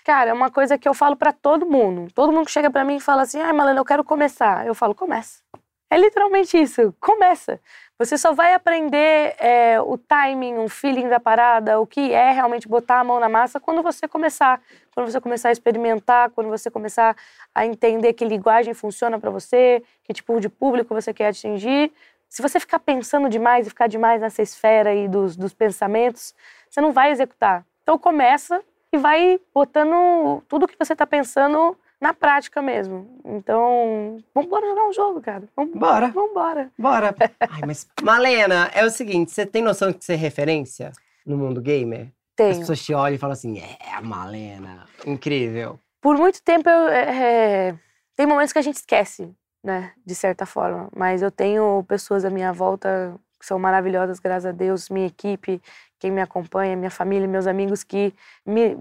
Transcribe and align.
Cara, 0.05 0.31
é 0.31 0.33
uma 0.35 0.51
coisa 0.51 0.77
que 0.77 0.87
eu 0.87 0.93
falo 0.93 1.17
para 1.17 1.33
todo 1.33 1.67
mundo. 1.67 2.13
Todo 2.15 2.33
mundo 2.33 2.45
que 2.45 2.53
chega 2.53 2.71
para 2.71 2.85
mim 2.85 2.97
e 2.97 3.01
fala 3.01 3.23
assim: 3.23 3.41
ai, 3.41 3.53
Malena, 3.53 3.81
eu 3.81 3.85
quero 3.85 4.05
começar. 4.05 4.67
Eu 4.67 4.75
falo, 4.75 4.95
começa. 4.95 5.43
É 5.91 5.97
literalmente 5.97 6.61
isso. 6.61 6.95
Começa. 7.01 7.61
Você 7.97 8.19
só 8.19 8.33
vai 8.33 8.55
aprender 8.55 9.37
é, 9.39 9.81
o 9.81 9.97
timing, 9.97 10.59
o 10.59 10.69
feeling 10.69 11.09
da 11.09 11.21
parada, 11.21 11.79
o 11.79 11.87
que 11.87 12.13
é 12.13 12.33
realmente 12.33 12.67
botar 12.67 12.99
a 12.99 13.05
mão 13.05 13.21
na 13.21 13.29
massa 13.29 13.61
quando 13.61 13.83
você 13.83 14.09
começar. 14.09 14.61
Quando 14.93 15.11
você 15.11 15.21
começar 15.21 15.51
a 15.51 15.53
experimentar, 15.53 16.31
quando 16.31 16.49
você 16.49 16.69
começar 16.69 17.17
a 17.55 17.65
entender 17.65 18.13
que 18.15 18.25
linguagem 18.25 18.75
funciona 18.75 19.19
para 19.19 19.31
você, 19.31 19.81
que 20.03 20.13
tipo 20.13 20.41
de 20.41 20.49
público 20.49 20.93
você 20.93 21.15
quer 21.15 21.29
atingir. 21.29 21.93
Se 22.29 22.43
você 22.43 22.59
ficar 22.59 22.81
pensando 22.81 23.29
demais 23.29 23.65
e 23.65 23.71
ficar 23.71 23.87
demais 23.87 24.21
nessa 24.21 24.43
esfera 24.43 24.91
aí 24.91 25.07
dos, 25.07 25.37
dos 25.37 25.55
pensamentos, 25.55 26.35
você 26.69 26.81
não 26.81 26.91
vai 26.91 27.13
executar. 27.13 27.65
Então 27.85 27.97
começa 27.97 28.61
e 28.93 28.99
vai 28.99 29.39
botando 29.55 30.43
tudo 30.49 30.67
que 30.67 30.77
você 30.77 30.95
está 30.95 31.07
pensando 31.07 31.79
na 32.05 32.13
prática 32.13 32.61
mesmo. 32.61 33.19
Então, 33.25 34.23
vamos 34.35 34.47
embora 34.47 34.67
jogar 34.67 34.87
um 34.87 34.93
jogo, 34.93 35.23
cara. 35.23 35.45
Vamos, 35.57 35.75
Bora. 35.75 36.09
Vamos 36.09 36.33
embora. 36.33 36.71
Bora. 36.79 37.15
Ai, 37.41 37.63
mas, 37.67 37.89
Malena, 38.03 38.71
é 38.75 38.85
o 38.85 38.91
seguinte, 38.91 39.31
você 39.31 39.47
tem 39.47 39.63
noção 39.63 39.91
de 39.91 39.97
que 39.97 40.05
você 40.05 40.13
é 40.13 40.17
referência 40.17 40.93
no 41.25 41.39
mundo 41.39 41.63
gamer? 41.63 42.13
Tenho. 42.37 42.51
As 42.51 42.59
pessoas 42.59 42.85
te 42.85 42.93
olham 42.93 43.15
e 43.15 43.19
falam 43.19 43.33
assim, 43.33 43.59
é, 43.59 44.01
Malena, 44.03 44.85
incrível. 45.07 45.81
Por 45.99 46.19
muito 46.19 46.43
tempo, 46.43 46.69
eu, 46.69 46.89
é, 46.89 47.69
é, 47.69 47.75
tem 48.15 48.27
momentos 48.27 48.53
que 48.53 48.59
a 48.59 48.63
gente 48.63 48.77
esquece, 48.77 49.35
né, 49.63 49.93
de 50.05 50.15
certa 50.15 50.45
forma. 50.45 50.91
Mas 50.95 51.23
eu 51.23 51.31
tenho 51.31 51.83
pessoas 51.89 52.23
à 52.23 52.29
minha 52.29 52.53
volta 52.53 53.19
que 53.41 53.47
são 53.47 53.59
maravilhosas, 53.59 54.19
graças 54.19 54.45
a 54.45 54.53
Deus, 54.53 54.91
minha 54.91 55.07
equipe, 55.07 55.59
quem 56.05 56.11
me 56.11 56.21
acompanha, 56.21 56.77
minha 56.77 56.91
família, 56.91 57.27
meus 57.27 57.47
amigos 57.47 57.83
que 57.83 58.13
me, 58.45 58.77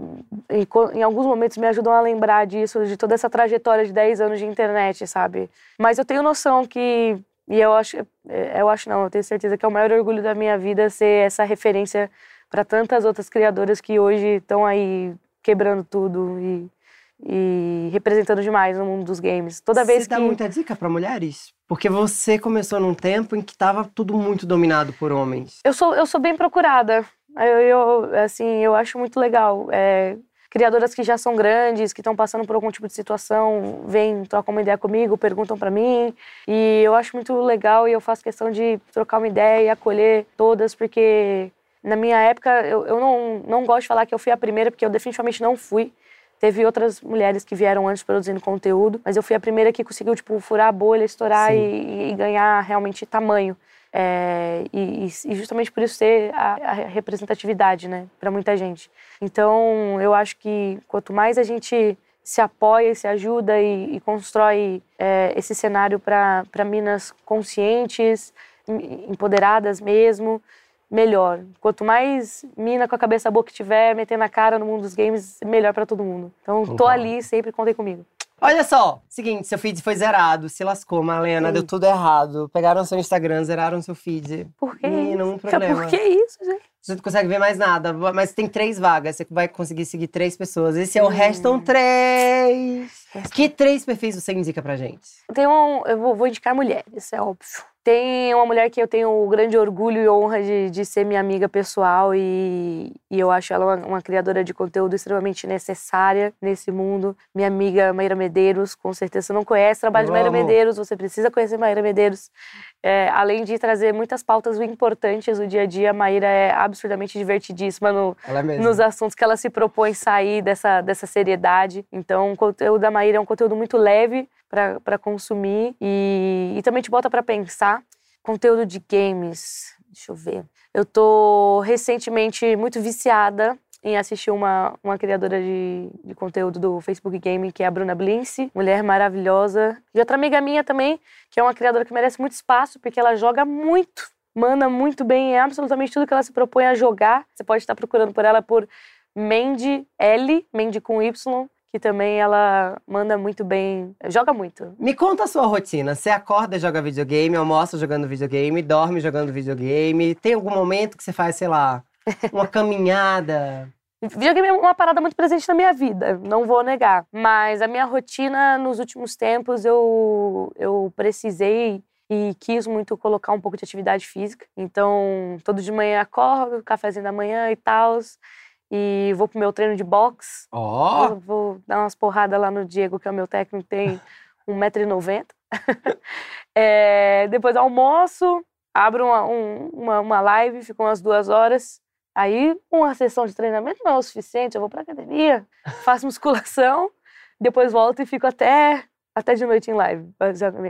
em, 0.49 1.01
alguns 1.01 1.25
momentos 1.25 1.55
me 1.57 1.65
ajudam 1.67 1.93
a 1.93 2.01
lembrar 2.01 2.45
disso, 2.45 2.85
de 2.85 2.97
toda 2.97 3.13
essa 3.13 3.29
trajetória 3.29 3.85
de 3.85 3.93
10 3.93 4.19
anos 4.19 4.39
de 4.39 4.45
internet, 4.45 5.07
sabe? 5.07 5.49
Mas 5.79 5.97
eu 5.97 6.03
tenho 6.03 6.21
noção 6.21 6.65
que 6.65 7.17
e 7.47 7.61
eu 7.61 7.73
acho, 7.73 7.95
é, 8.27 8.59
eu 8.59 8.67
acho 8.67 8.89
não, 8.89 9.05
eu 9.05 9.09
tenho 9.09 9.23
certeza 9.23 9.57
que 9.57 9.63
é 9.63 9.67
o 9.67 9.71
maior 9.71 9.89
orgulho 9.93 10.21
da 10.21 10.35
minha 10.35 10.57
vida 10.57 10.89
ser 10.89 11.25
essa 11.25 11.45
referência 11.45 12.11
para 12.49 12.65
tantas 12.65 13.05
outras 13.05 13.29
criadoras 13.29 13.79
que 13.79 13.97
hoje 13.97 14.27
estão 14.37 14.65
aí 14.65 15.13
quebrando 15.41 15.81
tudo 15.85 16.37
e 16.41 16.69
e 17.25 17.89
representando 17.91 18.41
demais 18.41 18.77
no 18.77 18.85
mundo 18.85 19.05
dos 19.05 19.19
games. 19.19 19.61
Toda 19.61 19.83
vez 19.83 20.03
você 20.03 20.09
que. 20.09 20.15
dá 20.15 20.19
muita 20.19 20.49
dica 20.49 20.75
para 20.75 20.89
mulheres? 20.89 21.53
Porque 21.67 21.89
você 21.89 22.37
começou 22.37 22.79
num 22.79 22.93
tempo 22.93 23.35
em 23.35 23.41
que 23.41 23.53
estava 23.53 23.89
tudo 23.95 24.17
muito 24.17 24.45
dominado 24.45 24.93
por 24.93 25.11
homens. 25.11 25.59
Eu 25.63 25.73
sou, 25.73 25.95
eu 25.95 26.05
sou 26.05 26.19
bem 26.19 26.35
procurada. 26.35 27.05
Eu, 27.35 27.59
eu 27.59 28.15
assim, 28.23 28.63
eu 28.63 28.75
acho 28.75 28.99
muito 28.99 29.19
legal. 29.19 29.67
É, 29.71 30.17
criadoras 30.49 30.93
que 30.93 31.01
já 31.01 31.17
são 31.17 31.35
grandes, 31.35 31.93
que 31.93 32.01
estão 32.01 32.15
passando 32.15 32.45
por 32.45 32.55
algum 32.55 32.69
tipo 32.69 32.85
de 32.85 32.93
situação, 32.93 33.83
vêm, 33.87 34.23
trocam 34.23 34.53
uma 34.53 34.61
ideia 34.61 34.77
comigo, 34.77 35.17
perguntam 35.17 35.57
para 35.57 35.71
mim. 35.71 36.13
E 36.47 36.81
eu 36.83 36.93
acho 36.93 37.15
muito 37.15 37.33
legal 37.41 37.87
e 37.87 37.93
eu 37.93 38.01
faço 38.01 38.23
questão 38.23 38.51
de 38.51 38.79
trocar 38.91 39.17
uma 39.17 39.27
ideia 39.27 39.63
e 39.63 39.69
acolher 39.69 40.27
todas, 40.37 40.75
porque 40.75 41.49
na 41.83 41.95
minha 41.95 42.19
época 42.19 42.49
eu, 42.67 42.85
eu 42.85 42.99
não, 42.99 43.39
não 43.47 43.65
gosto 43.65 43.81
de 43.81 43.87
falar 43.87 44.05
que 44.05 44.13
eu 44.13 44.19
fui 44.19 44.31
a 44.31 44.37
primeira, 44.37 44.69
porque 44.69 44.85
eu 44.85 44.89
definitivamente 44.89 45.41
não 45.41 45.57
fui. 45.57 45.91
Teve 46.43 46.65
outras 46.65 46.99
mulheres 46.99 47.45
que 47.45 47.55
vieram 47.55 47.87
antes 47.87 48.03
produzindo 48.03 48.41
conteúdo, 48.41 48.99
mas 49.05 49.15
eu 49.15 49.23
fui 49.23 49.33
a 49.33 49.39
primeira 49.39 49.71
que 49.71 49.81
conseguiu, 49.81 50.13
tipo, 50.13 50.37
furar 50.41 50.67
a 50.67 50.71
bolha, 50.73 51.05
estourar 51.05 51.55
e, 51.55 52.11
e, 52.11 52.15
ganhar 52.15 52.59
realmente 52.59 53.05
tamanho. 53.05 53.55
É, 53.93 54.65
e, 54.73 55.05
e, 55.05 55.35
justamente 55.35 55.71
por 55.71 55.81
isso 55.81 55.97
ter 55.97 56.33
a, 56.33 56.55
a 56.55 56.73
representatividade, 56.73 57.87
né, 57.87 58.07
para 58.19 58.29
muita 58.29 58.57
gente. 58.57 58.91
Então, 59.21 60.01
eu 60.01 60.13
acho 60.13 60.35
que 60.35 60.77
quanto 60.85 61.13
mais 61.13 61.37
a 61.37 61.43
gente 61.43 61.97
se 62.21 62.41
apoia, 62.41 62.93
se 62.93 63.07
ajuda 63.07 63.57
e, 63.61 63.95
e 63.95 64.01
constrói 64.01 64.83
é, 64.99 65.33
esse 65.37 65.55
cenário 65.55 65.97
para 65.97 66.65
minas 66.65 67.13
conscientes, 67.23 68.33
empoderadas 69.07 69.79
mesmo, 69.79 70.41
melhor. 70.93 71.43
Quanto 71.59 71.83
mais 71.83 72.45
mina 72.55 72.87
com 72.87 72.95
a 72.95 72.99
cabeça 72.99 73.31
boa 73.31 73.43
que 73.43 73.51
tiver, 73.51 73.95
metendo 73.95 74.23
a 74.23 74.29
cara 74.29 74.59
no 74.59 74.65
mundo 74.65 74.83
dos 74.83 74.93
games, 74.93 75.39
melhor 75.43 75.73
para 75.73 75.87
todo 75.87 76.03
mundo. 76.03 76.31
Então, 76.43 76.63
tô 76.75 76.85
ali, 76.85 77.23
sempre 77.23 77.51
contem 77.51 77.73
comigo. 77.73 78.05
Olha 78.39 78.63
só, 78.63 79.01
seguinte, 79.07 79.47
seu 79.47 79.57
feed 79.57 79.81
foi 79.81 79.95
zerado, 79.95 80.49
se 80.49 80.63
lascou, 80.65 81.01
Malena, 81.01 81.47
Sim. 81.47 81.53
deu 81.53 81.63
tudo 81.63 81.85
errado. 81.85 82.49
Pegaram 82.53 82.83
seu 82.83 82.99
Instagram, 82.99 83.43
zeraram 83.43 83.81
seu 83.81 83.95
feed. 83.95 84.47
Por 84.57 84.77
quê? 84.77 84.87
Menino, 84.87 85.31
um 85.31 85.37
problema. 85.37 85.83
Por 85.83 85.89
que 85.89 85.95
isso, 85.95 86.39
gente? 86.43 86.63
Você 86.81 86.95
não 86.95 87.01
consegue 87.01 87.29
ver 87.29 87.39
mais 87.39 87.57
nada, 87.57 87.93
mas 87.93 88.33
tem 88.33 88.45
três 88.45 88.77
vagas, 88.77 89.15
você 89.15 89.25
vai 89.31 89.47
conseguir 89.47 89.85
seguir 89.85 90.07
três 90.07 90.35
pessoas. 90.35 90.75
Esse 90.75 90.99
é 90.99 91.03
o 91.03 91.07
Restam 91.07 91.57
Três. 91.61 93.07
Que 93.33 93.47
três 93.47 93.85
perfis 93.85 94.21
você 94.21 94.33
indica 94.33 94.61
pra 94.61 94.75
gente? 94.75 95.09
Tem 95.33 95.47
um, 95.47 95.81
eu 95.85 95.97
vou, 95.97 96.13
vou 96.13 96.27
indicar 96.27 96.53
mulheres, 96.53 97.13
é 97.13 97.21
óbvio. 97.21 97.63
Tem 97.83 98.33
uma 98.33 98.45
mulher 98.45 98.69
que 98.69 98.81
eu 98.81 98.87
tenho 98.87 99.09
o 99.09 99.27
grande 99.27 99.57
orgulho 99.57 100.01
e 100.01 100.07
honra 100.07 100.41
de, 100.41 100.69
de 100.69 100.85
ser 100.85 101.03
minha 101.05 101.19
amiga 101.19 101.49
pessoal 101.49 102.15
e, 102.15 102.93
e 103.11 103.19
eu 103.19 103.29
acho 103.29 103.53
ela 103.53 103.65
uma, 103.65 103.85
uma, 103.85 104.01
criadora 104.01 104.41
de 104.41 104.53
conteúdo 104.53 104.95
extremamente 104.95 105.45
necessária 105.45 106.33
nesse 106.41 106.71
mundo. 106.71 107.15
Minha 107.35 107.49
amiga 107.49 107.91
Maíra 107.91 108.15
Medeiros, 108.15 108.73
com 108.73 108.93
certeza 108.93 109.27
você 109.27 109.33
não 109.33 109.43
conhece 109.43 109.79
o 109.79 109.81
trabalho 109.81 110.05
eu 110.05 110.07
de 110.07 110.11
Maíra 110.13 110.29
amo. 110.29 110.37
Medeiros, 110.37 110.77
você 110.77 110.95
precisa 110.95 111.29
conhecer 111.29 111.57
Maíra 111.57 111.81
Medeiros. 111.81 112.31
É, 112.85 113.07
além 113.13 113.45
de 113.45 113.57
trazer 113.57 113.93
muitas 113.93 114.21
pautas 114.21 114.59
importantes 114.59 115.39
do 115.39 115.47
dia 115.47 115.61
a 115.61 115.65
dia, 115.65 115.91
a 115.91 115.93
Maíra 115.93 116.27
é 116.27 116.51
absurdamente 116.51 117.17
divertidíssima 117.17 117.93
no, 117.93 118.17
é 118.27 118.57
nos 118.57 118.77
assuntos 118.77 119.15
que 119.15 119.23
ela 119.23 119.37
se 119.37 119.49
propõe 119.49 119.93
sair 119.93 120.41
dessa, 120.41 120.81
dessa 120.81 121.07
seriedade. 121.07 121.85
Então, 121.89 122.33
o 122.33 122.35
conteúdo 122.35 122.81
da 122.81 122.91
Maíra 122.91 123.17
é 123.17 123.19
um 123.21 123.25
conteúdo 123.25 123.55
muito 123.55 123.77
leve, 123.77 124.27
para 124.83 124.97
consumir 124.99 125.75
e, 125.81 126.53
e 126.57 126.61
também 126.61 126.83
te 126.83 126.91
bota 126.91 127.09
para 127.09 127.23
pensar. 127.23 127.81
Conteúdo 128.21 128.65
de 128.65 128.79
games, 128.79 129.73
deixa 129.87 130.11
eu 130.11 130.15
ver. 130.15 130.45
Eu 130.73 130.85
tô 130.85 131.59
recentemente 131.61 132.55
muito 132.55 132.79
viciada 132.79 133.57
em 133.83 133.97
assistir 133.97 134.31
uma, 134.31 134.73
uma 134.83 134.97
criadora 134.97 135.39
de, 135.41 135.89
de 136.03 136.15
conteúdo 136.15 136.59
do 136.59 136.79
Facebook 136.79 137.19
Gaming, 137.19 137.51
que 137.51 137.63
é 137.63 137.65
a 137.65 137.71
Bruna 137.71 137.93
Blince, 137.93 138.49
mulher 138.55 138.81
maravilhosa. 138.81 139.77
E 139.93 139.99
outra 139.99 140.15
amiga 140.15 140.39
minha 140.39 140.63
também, 140.63 140.99
que 141.29 141.39
é 141.39 141.43
uma 141.43 141.53
criadora 141.53 141.83
que 141.83 141.93
merece 141.93 142.19
muito 142.19 142.31
espaço, 142.31 142.79
porque 142.79 142.99
ela 142.99 143.15
joga 143.15 143.43
muito, 143.43 144.09
manda 144.33 144.69
muito 144.69 145.03
bem 145.03 145.33
em 145.33 145.37
absolutamente 145.37 145.91
tudo 145.91 146.07
que 146.07 146.13
ela 146.13 146.23
se 146.23 146.31
propõe 146.31 146.65
a 146.65 146.75
jogar. 146.75 147.25
Você 147.35 147.43
pode 147.43 147.61
estar 147.61 147.75
procurando 147.75 148.13
por 148.13 148.23
ela 148.23 148.41
por 148.41 148.67
Mandy 149.13 149.85
L, 149.99 150.47
Mandy 150.53 150.79
com 150.79 151.01
Y, 151.01 151.47
que 151.73 151.79
também 151.79 152.21
ela 152.21 152.77
manda 152.87 153.17
muito 153.17 153.43
bem, 153.43 153.95
joga 154.07 154.31
muito. 154.31 154.75
Me 154.79 154.93
conta 154.93 155.23
a 155.23 155.27
sua 155.27 155.45
rotina. 155.45 155.93
Você 155.93 156.09
acorda 156.09 156.55
e 156.55 156.59
joga 156.59 156.81
videogame, 156.81 157.35
almoça 157.35 157.77
jogando 157.77 158.07
videogame, 158.07 158.61
dorme 158.61 158.99
jogando 158.99 159.33
videogame. 159.33 160.15
Tem 160.15 160.35
algum 160.35 160.51
momento 160.51 160.95
que 160.95 161.03
você 161.03 161.11
faz, 161.11 161.35
sei 161.35 161.47
lá, 161.47 161.83
uma 162.31 162.47
caminhada? 162.47 163.69
Videogame 164.01 164.49
é 164.49 164.53
uma 164.53 164.75
parada 164.75 164.99
muito 164.99 165.15
presente 165.15 165.47
na 165.47 165.53
minha 165.53 165.71
vida, 165.71 166.17
não 166.17 166.45
vou 166.45 166.61
negar. 166.61 167.05
Mas 167.11 167.61
a 167.61 167.67
minha 167.67 167.85
rotina 167.85 168.57
nos 168.57 168.79
últimos 168.79 169.15
tempos 169.15 169.63
eu, 169.63 170.51
eu 170.57 170.91
precisei 170.95 171.81
e 172.09 172.35
quis 172.39 172.67
muito 172.67 172.97
colocar 172.97 173.31
um 173.31 173.39
pouco 173.39 173.55
de 173.55 173.63
atividade 173.63 174.05
física. 174.05 174.45
Então, 174.57 175.37
todo 175.43 175.61
de 175.61 175.71
manhã 175.71 176.01
acordo, 176.01 176.61
cafezinho 176.63 177.03
da 177.03 177.11
manhã 177.11 177.49
e 177.49 177.55
tal 177.55 177.99
e 178.75 179.13
vou 179.15 179.27
pro 179.27 179.39
meu 179.39 179.53
treino 179.53 179.75
de 179.75 179.83
boxe. 179.83 180.47
Ó! 180.51 181.11
Oh. 181.11 181.15
Vou 181.15 181.61
dar 181.67 181.79
umas 181.79 181.93
porradas 181.93 182.41
lá 182.41 182.49
no 182.49 182.65
Diego, 182.65 182.99
que 182.99 183.07
é 183.07 183.11
o 183.11 183.13
meu 183.13 183.27
técnico, 183.27 183.67
tem 183.69 184.01
1,90m. 184.49 185.25
é, 186.55 187.27
depois 187.29 187.55
almoço, 187.55 188.43
abro 188.73 189.05
uma, 189.05 189.23
um, 189.25 189.69
uma, 189.69 189.99
uma 189.99 190.21
live, 190.21 190.63
fico 190.63 190.81
umas 190.83 191.01
duas 191.01 191.29
horas. 191.29 191.79
Aí, 192.15 192.55
uma 192.71 192.93
sessão 192.93 193.25
de 193.25 193.33
treinamento 193.33 193.81
não 193.83 193.93
é 193.93 193.97
o 193.97 194.01
suficiente, 194.01 194.55
eu 194.55 194.61
vou 194.61 194.69
pra 194.69 194.81
academia, 194.81 195.47
faço 195.83 196.05
musculação, 196.05 196.91
depois 197.39 197.71
volto 197.71 198.01
e 198.01 198.05
fico 198.05 198.27
até, 198.27 198.83
até 199.15 199.33
de 199.33 199.45
noite 199.45 199.71
em 199.71 199.73
live, 199.73 200.13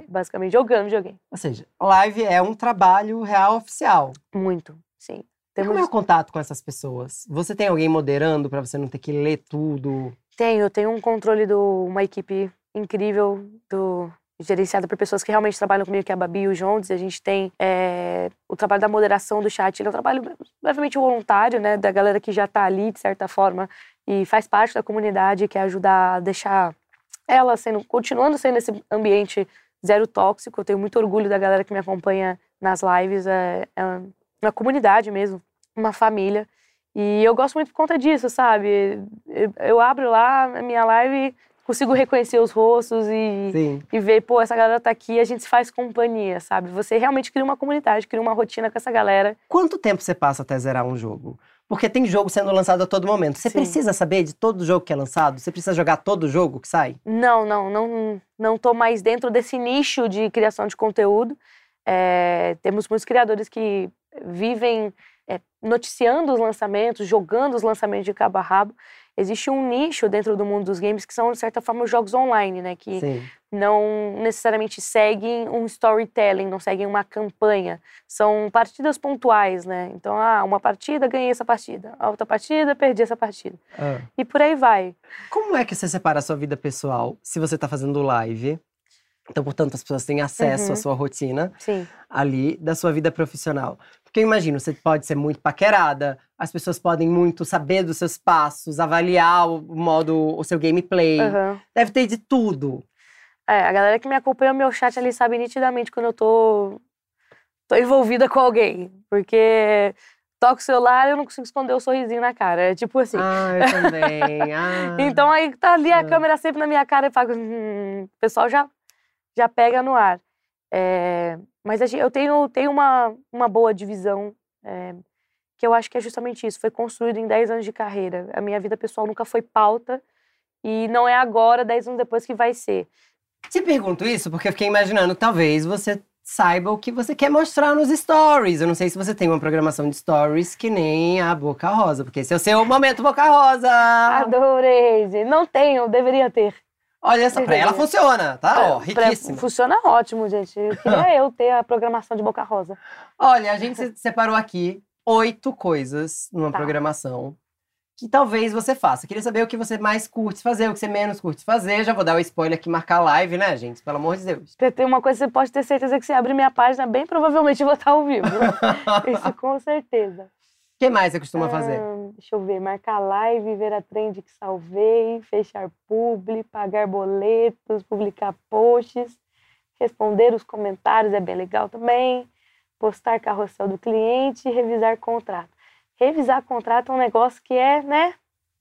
basicamente, 0.07 0.53
jogando 0.53 0.85
videogame. 0.85 1.19
Ou 1.29 1.37
seja, 1.37 1.67
live 1.81 2.23
é 2.23 2.41
um 2.41 2.53
trabalho 2.53 3.21
real 3.21 3.57
oficial. 3.57 4.13
Muito, 4.33 4.77
sim. 4.97 5.23
Temos... 5.53 5.67
Como 5.67 5.79
é 5.79 5.83
o 5.83 5.89
contato 5.89 6.31
com 6.31 6.39
essas 6.39 6.61
pessoas? 6.61 7.25
Você 7.29 7.53
tem 7.53 7.67
alguém 7.67 7.87
moderando 7.87 8.49
para 8.49 8.61
você 8.61 8.77
não 8.77 8.87
ter 8.87 8.97
que 8.97 9.11
ler 9.11 9.37
tudo? 9.37 10.11
Tenho, 10.35 10.61
eu 10.61 10.69
tenho 10.69 10.89
um 10.89 10.99
controle 10.99 11.45
de 11.45 11.53
uma 11.53 12.03
equipe 12.03 12.51
incrível 12.73 13.47
do 13.69 14.11
gerenciada 14.43 14.87
por 14.87 14.97
pessoas 14.97 15.23
que 15.23 15.31
realmente 15.31 15.57
trabalham 15.57 15.85
comigo, 15.85 16.03
que 16.03 16.11
é 16.11 16.13
a 16.13 16.17
Babi 16.17 16.41
e 16.41 16.47
o 16.47 16.53
Jones. 16.53 16.91
A 16.91 16.97
gente 16.97 17.21
tem 17.21 17.51
é, 17.59 18.29
o 18.47 18.55
trabalho 18.55 18.81
da 18.81 18.87
moderação 18.87 19.41
do 19.41 19.49
chat. 19.49 19.79
Ele 19.79 19.87
é 19.87 19.89
um 19.89 19.93
trabalho 19.93 20.37
levemente 20.61 20.97
voluntário, 20.97 21.59
né? 21.59 21.77
Da 21.77 21.91
galera 21.91 22.19
que 22.19 22.31
já 22.31 22.45
está 22.45 22.63
ali, 22.63 22.91
de 22.91 22.99
certa 22.99 23.27
forma, 23.27 23.69
e 24.07 24.25
faz 24.25 24.47
parte 24.47 24.73
da 24.73 24.83
comunidade, 24.83 25.47
que 25.47 25.57
ajudar 25.57 26.15
a 26.15 26.19
deixar 26.19 26.75
ela 27.27 27.55
sendo, 27.57 27.83
continuando 27.85 28.37
sendo 28.37 28.57
esse 28.57 28.71
ambiente 28.91 29.47
zero 29.85 30.05
tóxico. 30.05 30.61
Eu 30.61 30.65
tenho 30.65 30.79
muito 30.79 30.97
orgulho 30.97 31.29
da 31.29 31.37
galera 31.37 31.63
que 31.63 31.73
me 31.73 31.79
acompanha 31.79 32.39
nas 32.61 32.81
lives. 32.81 33.27
É, 33.27 33.67
é 33.75 33.83
uma 34.41 34.51
comunidade 34.51 35.09
mesmo, 35.11 35.41
uma 35.75 35.93
família. 35.93 36.47
E 36.95 37.23
eu 37.23 37.33
gosto 37.33 37.55
muito 37.55 37.69
por 37.69 37.75
conta 37.75 37.97
disso, 37.97 38.29
sabe? 38.29 39.01
Eu 39.59 39.79
abro 39.79 40.09
lá 40.11 40.43
a 40.43 40.61
minha 40.61 40.85
live, 40.85 41.35
consigo 41.63 41.93
reconhecer 41.93 42.39
os 42.39 42.51
rostos 42.51 43.07
e, 43.07 43.81
e 43.91 43.99
ver, 43.99 44.21
pô, 44.21 44.41
essa 44.41 44.55
galera 44.55 44.79
tá 44.79 44.89
aqui, 44.89 45.19
a 45.19 45.23
gente 45.23 45.47
faz 45.47 45.71
companhia, 45.71 46.39
sabe? 46.39 46.69
Você 46.69 46.97
realmente 46.97 47.31
cria 47.31 47.43
uma 47.43 47.57
comunidade, 47.57 48.07
cria 48.07 48.21
uma 48.21 48.33
rotina 48.33 48.69
com 48.69 48.77
essa 48.77 48.91
galera. 48.91 49.37
Quanto 49.47 49.77
tempo 49.77 50.01
você 50.01 50.13
passa 50.13 50.41
até 50.41 50.57
zerar 50.59 50.85
um 50.85 50.97
jogo? 50.97 51.39
Porque 51.67 51.89
tem 51.89 52.05
jogo 52.05 52.29
sendo 52.29 52.51
lançado 52.51 52.83
a 52.83 52.85
todo 52.85 53.07
momento. 53.07 53.37
Você 53.39 53.49
Sim. 53.49 53.59
precisa 53.59 53.93
saber 53.93 54.23
de 54.23 54.35
todo 54.35 54.65
jogo 54.65 54.85
que 54.85 54.93
é 54.93 54.95
lançado? 54.95 55.39
Você 55.39 55.51
precisa 55.51 55.73
jogar 55.73 55.97
todo 55.97 56.27
jogo 56.27 56.59
que 56.59 56.67
sai? 56.67 56.97
Não, 57.05 57.45
não, 57.45 57.69
não, 57.69 58.21
não 58.37 58.57
tô 58.57 58.73
mais 58.73 59.01
dentro 59.01 59.31
desse 59.31 59.57
nicho 59.57 60.07
de 60.09 60.29
criação 60.29 60.67
de 60.67 60.75
conteúdo. 60.75 61.37
É, 61.85 62.57
temos 62.61 62.87
muitos 62.87 63.05
criadores 63.05 63.49
que 63.49 63.89
vivem 64.25 64.93
é, 65.27 65.39
noticiando 65.61 66.33
os 66.33 66.39
lançamentos, 66.39 67.07
jogando 67.07 67.55
os 67.55 67.63
lançamentos 67.63 68.05
de 68.05 68.13
cabo 68.13 68.37
a 68.37 68.41
rabo 68.41 68.75
existe 69.15 69.49
um 69.49 69.67
nicho 69.67 70.09
dentro 70.09 70.35
do 70.35 70.45
mundo 70.45 70.65
dos 70.65 70.79
games 70.79 71.05
que 71.05 71.13
são, 71.13 71.31
de 71.31 71.37
certa 71.37 71.61
forma, 71.61 71.83
os 71.83 71.89
jogos 71.89 72.13
online, 72.13 72.61
né? 72.61 72.75
Que 72.75 72.99
Sim. 72.99 73.23
não 73.51 74.15
necessariamente 74.17 74.81
seguem 74.81 75.47
um 75.47 75.65
storytelling, 75.65 76.47
não 76.47 76.59
seguem 76.59 76.85
uma 76.85 77.03
campanha. 77.03 77.79
São 78.07 78.49
partidas 78.51 78.97
pontuais, 78.97 79.65
né? 79.65 79.91
Então, 79.93 80.17
ah, 80.17 80.43
uma 80.43 80.59
partida, 80.59 81.07
ganhei 81.07 81.29
essa 81.29 81.45
partida. 81.45 81.93
A 81.99 82.09
outra 82.09 82.25
partida, 82.25 82.75
perdi 82.75 83.03
essa 83.03 83.15
partida. 83.15 83.55
Ah. 83.77 84.01
E 84.17 84.25
por 84.25 84.41
aí 84.41 84.55
vai. 84.55 84.95
Como 85.29 85.55
é 85.55 85.63
que 85.63 85.75
você 85.75 85.87
separa 85.87 86.19
a 86.19 86.21
sua 86.21 86.35
vida 86.35 86.57
pessoal 86.57 87.17
se 87.21 87.39
você 87.39 87.55
está 87.55 87.67
fazendo 87.67 88.01
live? 88.01 88.59
Então, 89.29 89.43
portanto, 89.43 89.75
as 89.75 89.81
pessoas 89.81 90.03
têm 90.03 90.19
acesso 90.19 90.67
uhum. 90.67 90.73
à 90.73 90.75
sua 90.75 90.93
rotina 90.93 91.53
Sim. 91.57 91.87
ali 92.09 92.57
da 92.57 92.75
sua 92.75 92.91
vida 92.91 93.09
profissional. 93.09 93.79
Porque 94.13 94.19
eu 94.19 94.27
imagino, 94.27 94.59
você 94.59 94.71
pode 94.73 95.07
ser 95.07 95.15
muito 95.15 95.39
paquerada, 95.39 96.19
as 96.37 96.51
pessoas 96.51 96.77
podem 96.77 97.09
muito 97.09 97.43
saber 97.43 97.81
dos 97.81 97.97
seus 97.97 98.15
passos, 98.15 98.79
avaliar 98.79 99.49
o 99.49 99.59
modo, 99.75 100.37
o 100.37 100.43
seu 100.43 100.59
gameplay. 100.59 101.19
Uhum. 101.19 101.59
Deve 101.75 101.89
ter 101.89 102.05
de 102.05 102.19
tudo. 102.19 102.83
É, 103.49 103.61
a 103.61 103.71
galera 103.71 103.97
que 103.97 104.07
me 104.07 104.13
acompanha 104.13 104.53
no 104.53 104.59
meu 104.59 104.71
chat 104.71 104.99
ali 104.99 105.11
sabe 105.11 105.39
nitidamente 105.39 105.91
quando 105.91 106.05
eu 106.05 106.13
tô, 106.13 106.79
tô 107.67 107.75
envolvida 107.75 108.29
com 108.29 108.39
alguém. 108.39 108.91
Porque 109.09 109.95
toco 110.39 110.61
o 110.61 110.63
celular 110.63 111.07
e 111.07 111.11
eu 111.13 111.17
não 111.17 111.25
consigo 111.25 111.45
esconder 111.45 111.73
o 111.73 111.79
sorrisinho 111.79 112.21
na 112.21 112.35
cara. 112.35 112.61
É 112.61 112.75
tipo 112.75 112.99
assim. 112.99 113.17
Ah, 113.19 113.57
eu 113.57 113.81
também. 113.81 114.21
Ah. 114.53 114.95
então 114.99 115.31
aí 115.31 115.57
tá 115.57 115.73
ali 115.73 115.91
a 115.91 116.01
ah. 116.01 116.03
câmera 116.03 116.37
sempre 116.37 116.59
na 116.59 116.67
minha 116.67 116.85
cara 116.85 117.07
e 117.07 117.11
fala. 117.11 117.33
Hum, 117.33 118.03
o 118.03 118.19
pessoal 118.19 118.47
já, 118.47 118.69
já 119.35 119.49
pega 119.49 119.81
no 119.81 119.95
ar. 119.95 120.19
É, 120.75 121.37
mas 121.63 121.93
eu 121.93 122.09
tenho, 122.09 122.49
tenho 122.49 122.71
uma, 122.71 123.15
uma 123.31 123.47
boa 123.47 123.71
divisão, 123.71 124.33
é, 124.65 124.95
que 125.55 125.67
eu 125.67 125.71
acho 125.71 125.89
que 125.89 125.99
é 125.99 126.01
justamente 126.01 126.47
isso. 126.47 126.59
Foi 126.59 126.71
construído 126.71 127.17
em 127.17 127.27
10 127.27 127.51
anos 127.51 127.65
de 127.65 127.71
carreira. 127.71 128.27
A 128.33 128.41
minha 128.41 128.59
vida 128.59 128.75
pessoal 128.75 129.05
nunca 129.05 129.23
foi 129.23 129.43
pauta 129.43 130.01
e 130.63 130.87
não 130.87 131.07
é 131.07 131.13
agora, 131.13 131.63
10 131.63 131.89
anos 131.89 131.97
depois, 131.99 132.25
que 132.25 132.33
vai 132.33 132.55
ser. 132.55 132.87
Te 133.51 133.61
pergunto 133.61 134.03
isso 134.03 134.31
porque 134.31 134.47
eu 134.47 134.51
fiquei 134.51 134.67
imaginando, 134.67 135.13
talvez 135.13 135.63
você 135.63 136.01
saiba 136.23 136.71
o 136.71 136.77
que 136.77 136.91
você 136.91 137.13
quer 137.13 137.29
mostrar 137.29 137.75
nos 137.75 137.89
stories. 137.89 138.59
Eu 138.59 138.67
não 138.67 138.73
sei 138.73 138.89
se 138.89 138.97
você 138.97 139.13
tem 139.13 139.27
uma 139.27 139.39
programação 139.39 139.87
de 139.87 139.95
stories 139.95 140.55
que 140.55 140.71
nem 140.71 141.21
a 141.21 141.35
Boca 141.35 141.69
Rosa, 141.69 142.03
porque 142.03 142.21
esse 142.21 142.33
é 142.33 142.35
o 142.35 142.39
seu 142.39 142.65
momento 142.65 143.03
Boca 143.03 143.23
Rosa! 143.23 143.69
Adorei! 143.69 145.23
Não 145.23 145.45
tenho, 145.45 145.87
deveria 145.87 146.31
ter. 146.31 146.62
Olha 147.03 147.29
só, 147.29 147.43
pra 147.43 147.55
ela 147.55 147.73
funciona, 147.73 148.37
tá? 148.37 148.75
Ó, 148.75 148.77
riquíssimo. 148.77 149.37
Funciona 149.37 149.75
ótimo, 149.83 150.29
gente. 150.29 150.57
Eu 150.57 150.77
queria 150.77 151.13
eu 151.19 151.29
ter 151.31 151.51
a 151.51 151.61
programação 151.61 152.15
de 152.15 152.23
Boca 152.23 152.41
Rosa. 152.43 152.77
Olha, 153.19 153.51
a 153.51 153.57
gente 153.57 153.93
separou 153.99 154.33
aqui 154.33 154.81
oito 155.05 155.51
coisas 155.51 156.29
numa 156.31 156.49
tá. 156.49 156.57
programação 156.57 157.35
que 157.97 158.07
talvez 158.07 158.53
você 158.53 158.73
faça. 158.73 159.05
Queria 159.05 159.21
saber 159.21 159.43
o 159.43 159.47
que 159.47 159.57
você 159.57 159.77
mais 159.77 160.07
curte 160.07 160.41
fazer, 160.41 160.69
o 160.69 160.73
que 160.73 160.79
você 160.79 160.87
menos 160.87 161.19
curte 161.19 161.43
fazer. 161.43 161.83
Já 161.83 161.93
vou 161.93 162.05
dar 162.05 162.13
o 162.13 162.17
um 162.17 162.21
spoiler 162.21 162.57
aqui, 162.57 162.69
marcar 162.69 163.01
live, 163.01 163.37
né, 163.37 163.55
gente? 163.57 163.83
Pelo 163.83 163.97
amor 163.97 164.15
de 164.15 164.25
Deus. 164.25 164.55
Tem 164.55 164.85
uma 164.85 165.01
coisa 165.01 165.19
que 165.19 165.25
você 165.25 165.31
pode 165.31 165.51
ter 165.51 165.63
certeza 165.63 165.99
que 165.99 166.05
você 166.05 166.13
abre 166.13 166.33
minha 166.33 166.51
página, 166.51 166.87
bem 166.87 167.05
provavelmente 167.05 167.61
eu 167.61 167.67
vou 167.67 167.75
estar 167.75 167.91
ao 167.91 168.05
vivo. 168.05 168.27
Isso 169.11 169.33
com 169.33 169.59
certeza 169.59 170.29
que 170.79 170.89
mais 170.89 171.11
você 171.11 171.19
costuma 171.19 171.49
fazer? 171.49 171.79
Ah, 171.79 172.09
deixa 172.13 172.35
eu 172.35 172.45
ver, 172.45 172.59
marcar 172.59 172.99
live, 172.99 173.55
ver 173.55 173.73
a 173.73 173.81
trend 173.81 174.21
que 174.21 174.31
salvei, 174.31 175.21
fechar 175.21 175.69
publi, 175.87 176.43
pagar 176.43 176.87
boletos, 176.87 177.83
publicar 177.83 178.35
posts, 178.49 179.17
responder 179.79 180.33
os 180.33 180.43
comentários 180.43 181.13
é 181.13 181.19
bem 181.19 181.35
legal 181.35 181.69
também, 181.69 182.27
postar 182.79 183.19
carrossel 183.19 183.67
do 183.67 183.77
cliente, 183.77 184.49
revisar 184.49 184.97
contrato. 184.97 185.49
Revisar 185.95 186.41
contrato 186.43 186.91
é 186.91 186.95
um 186.95 186.97
negócio 186.97 187.41
que 187.43 187.53
é, 187.53 187.81
né? 187.81 188.13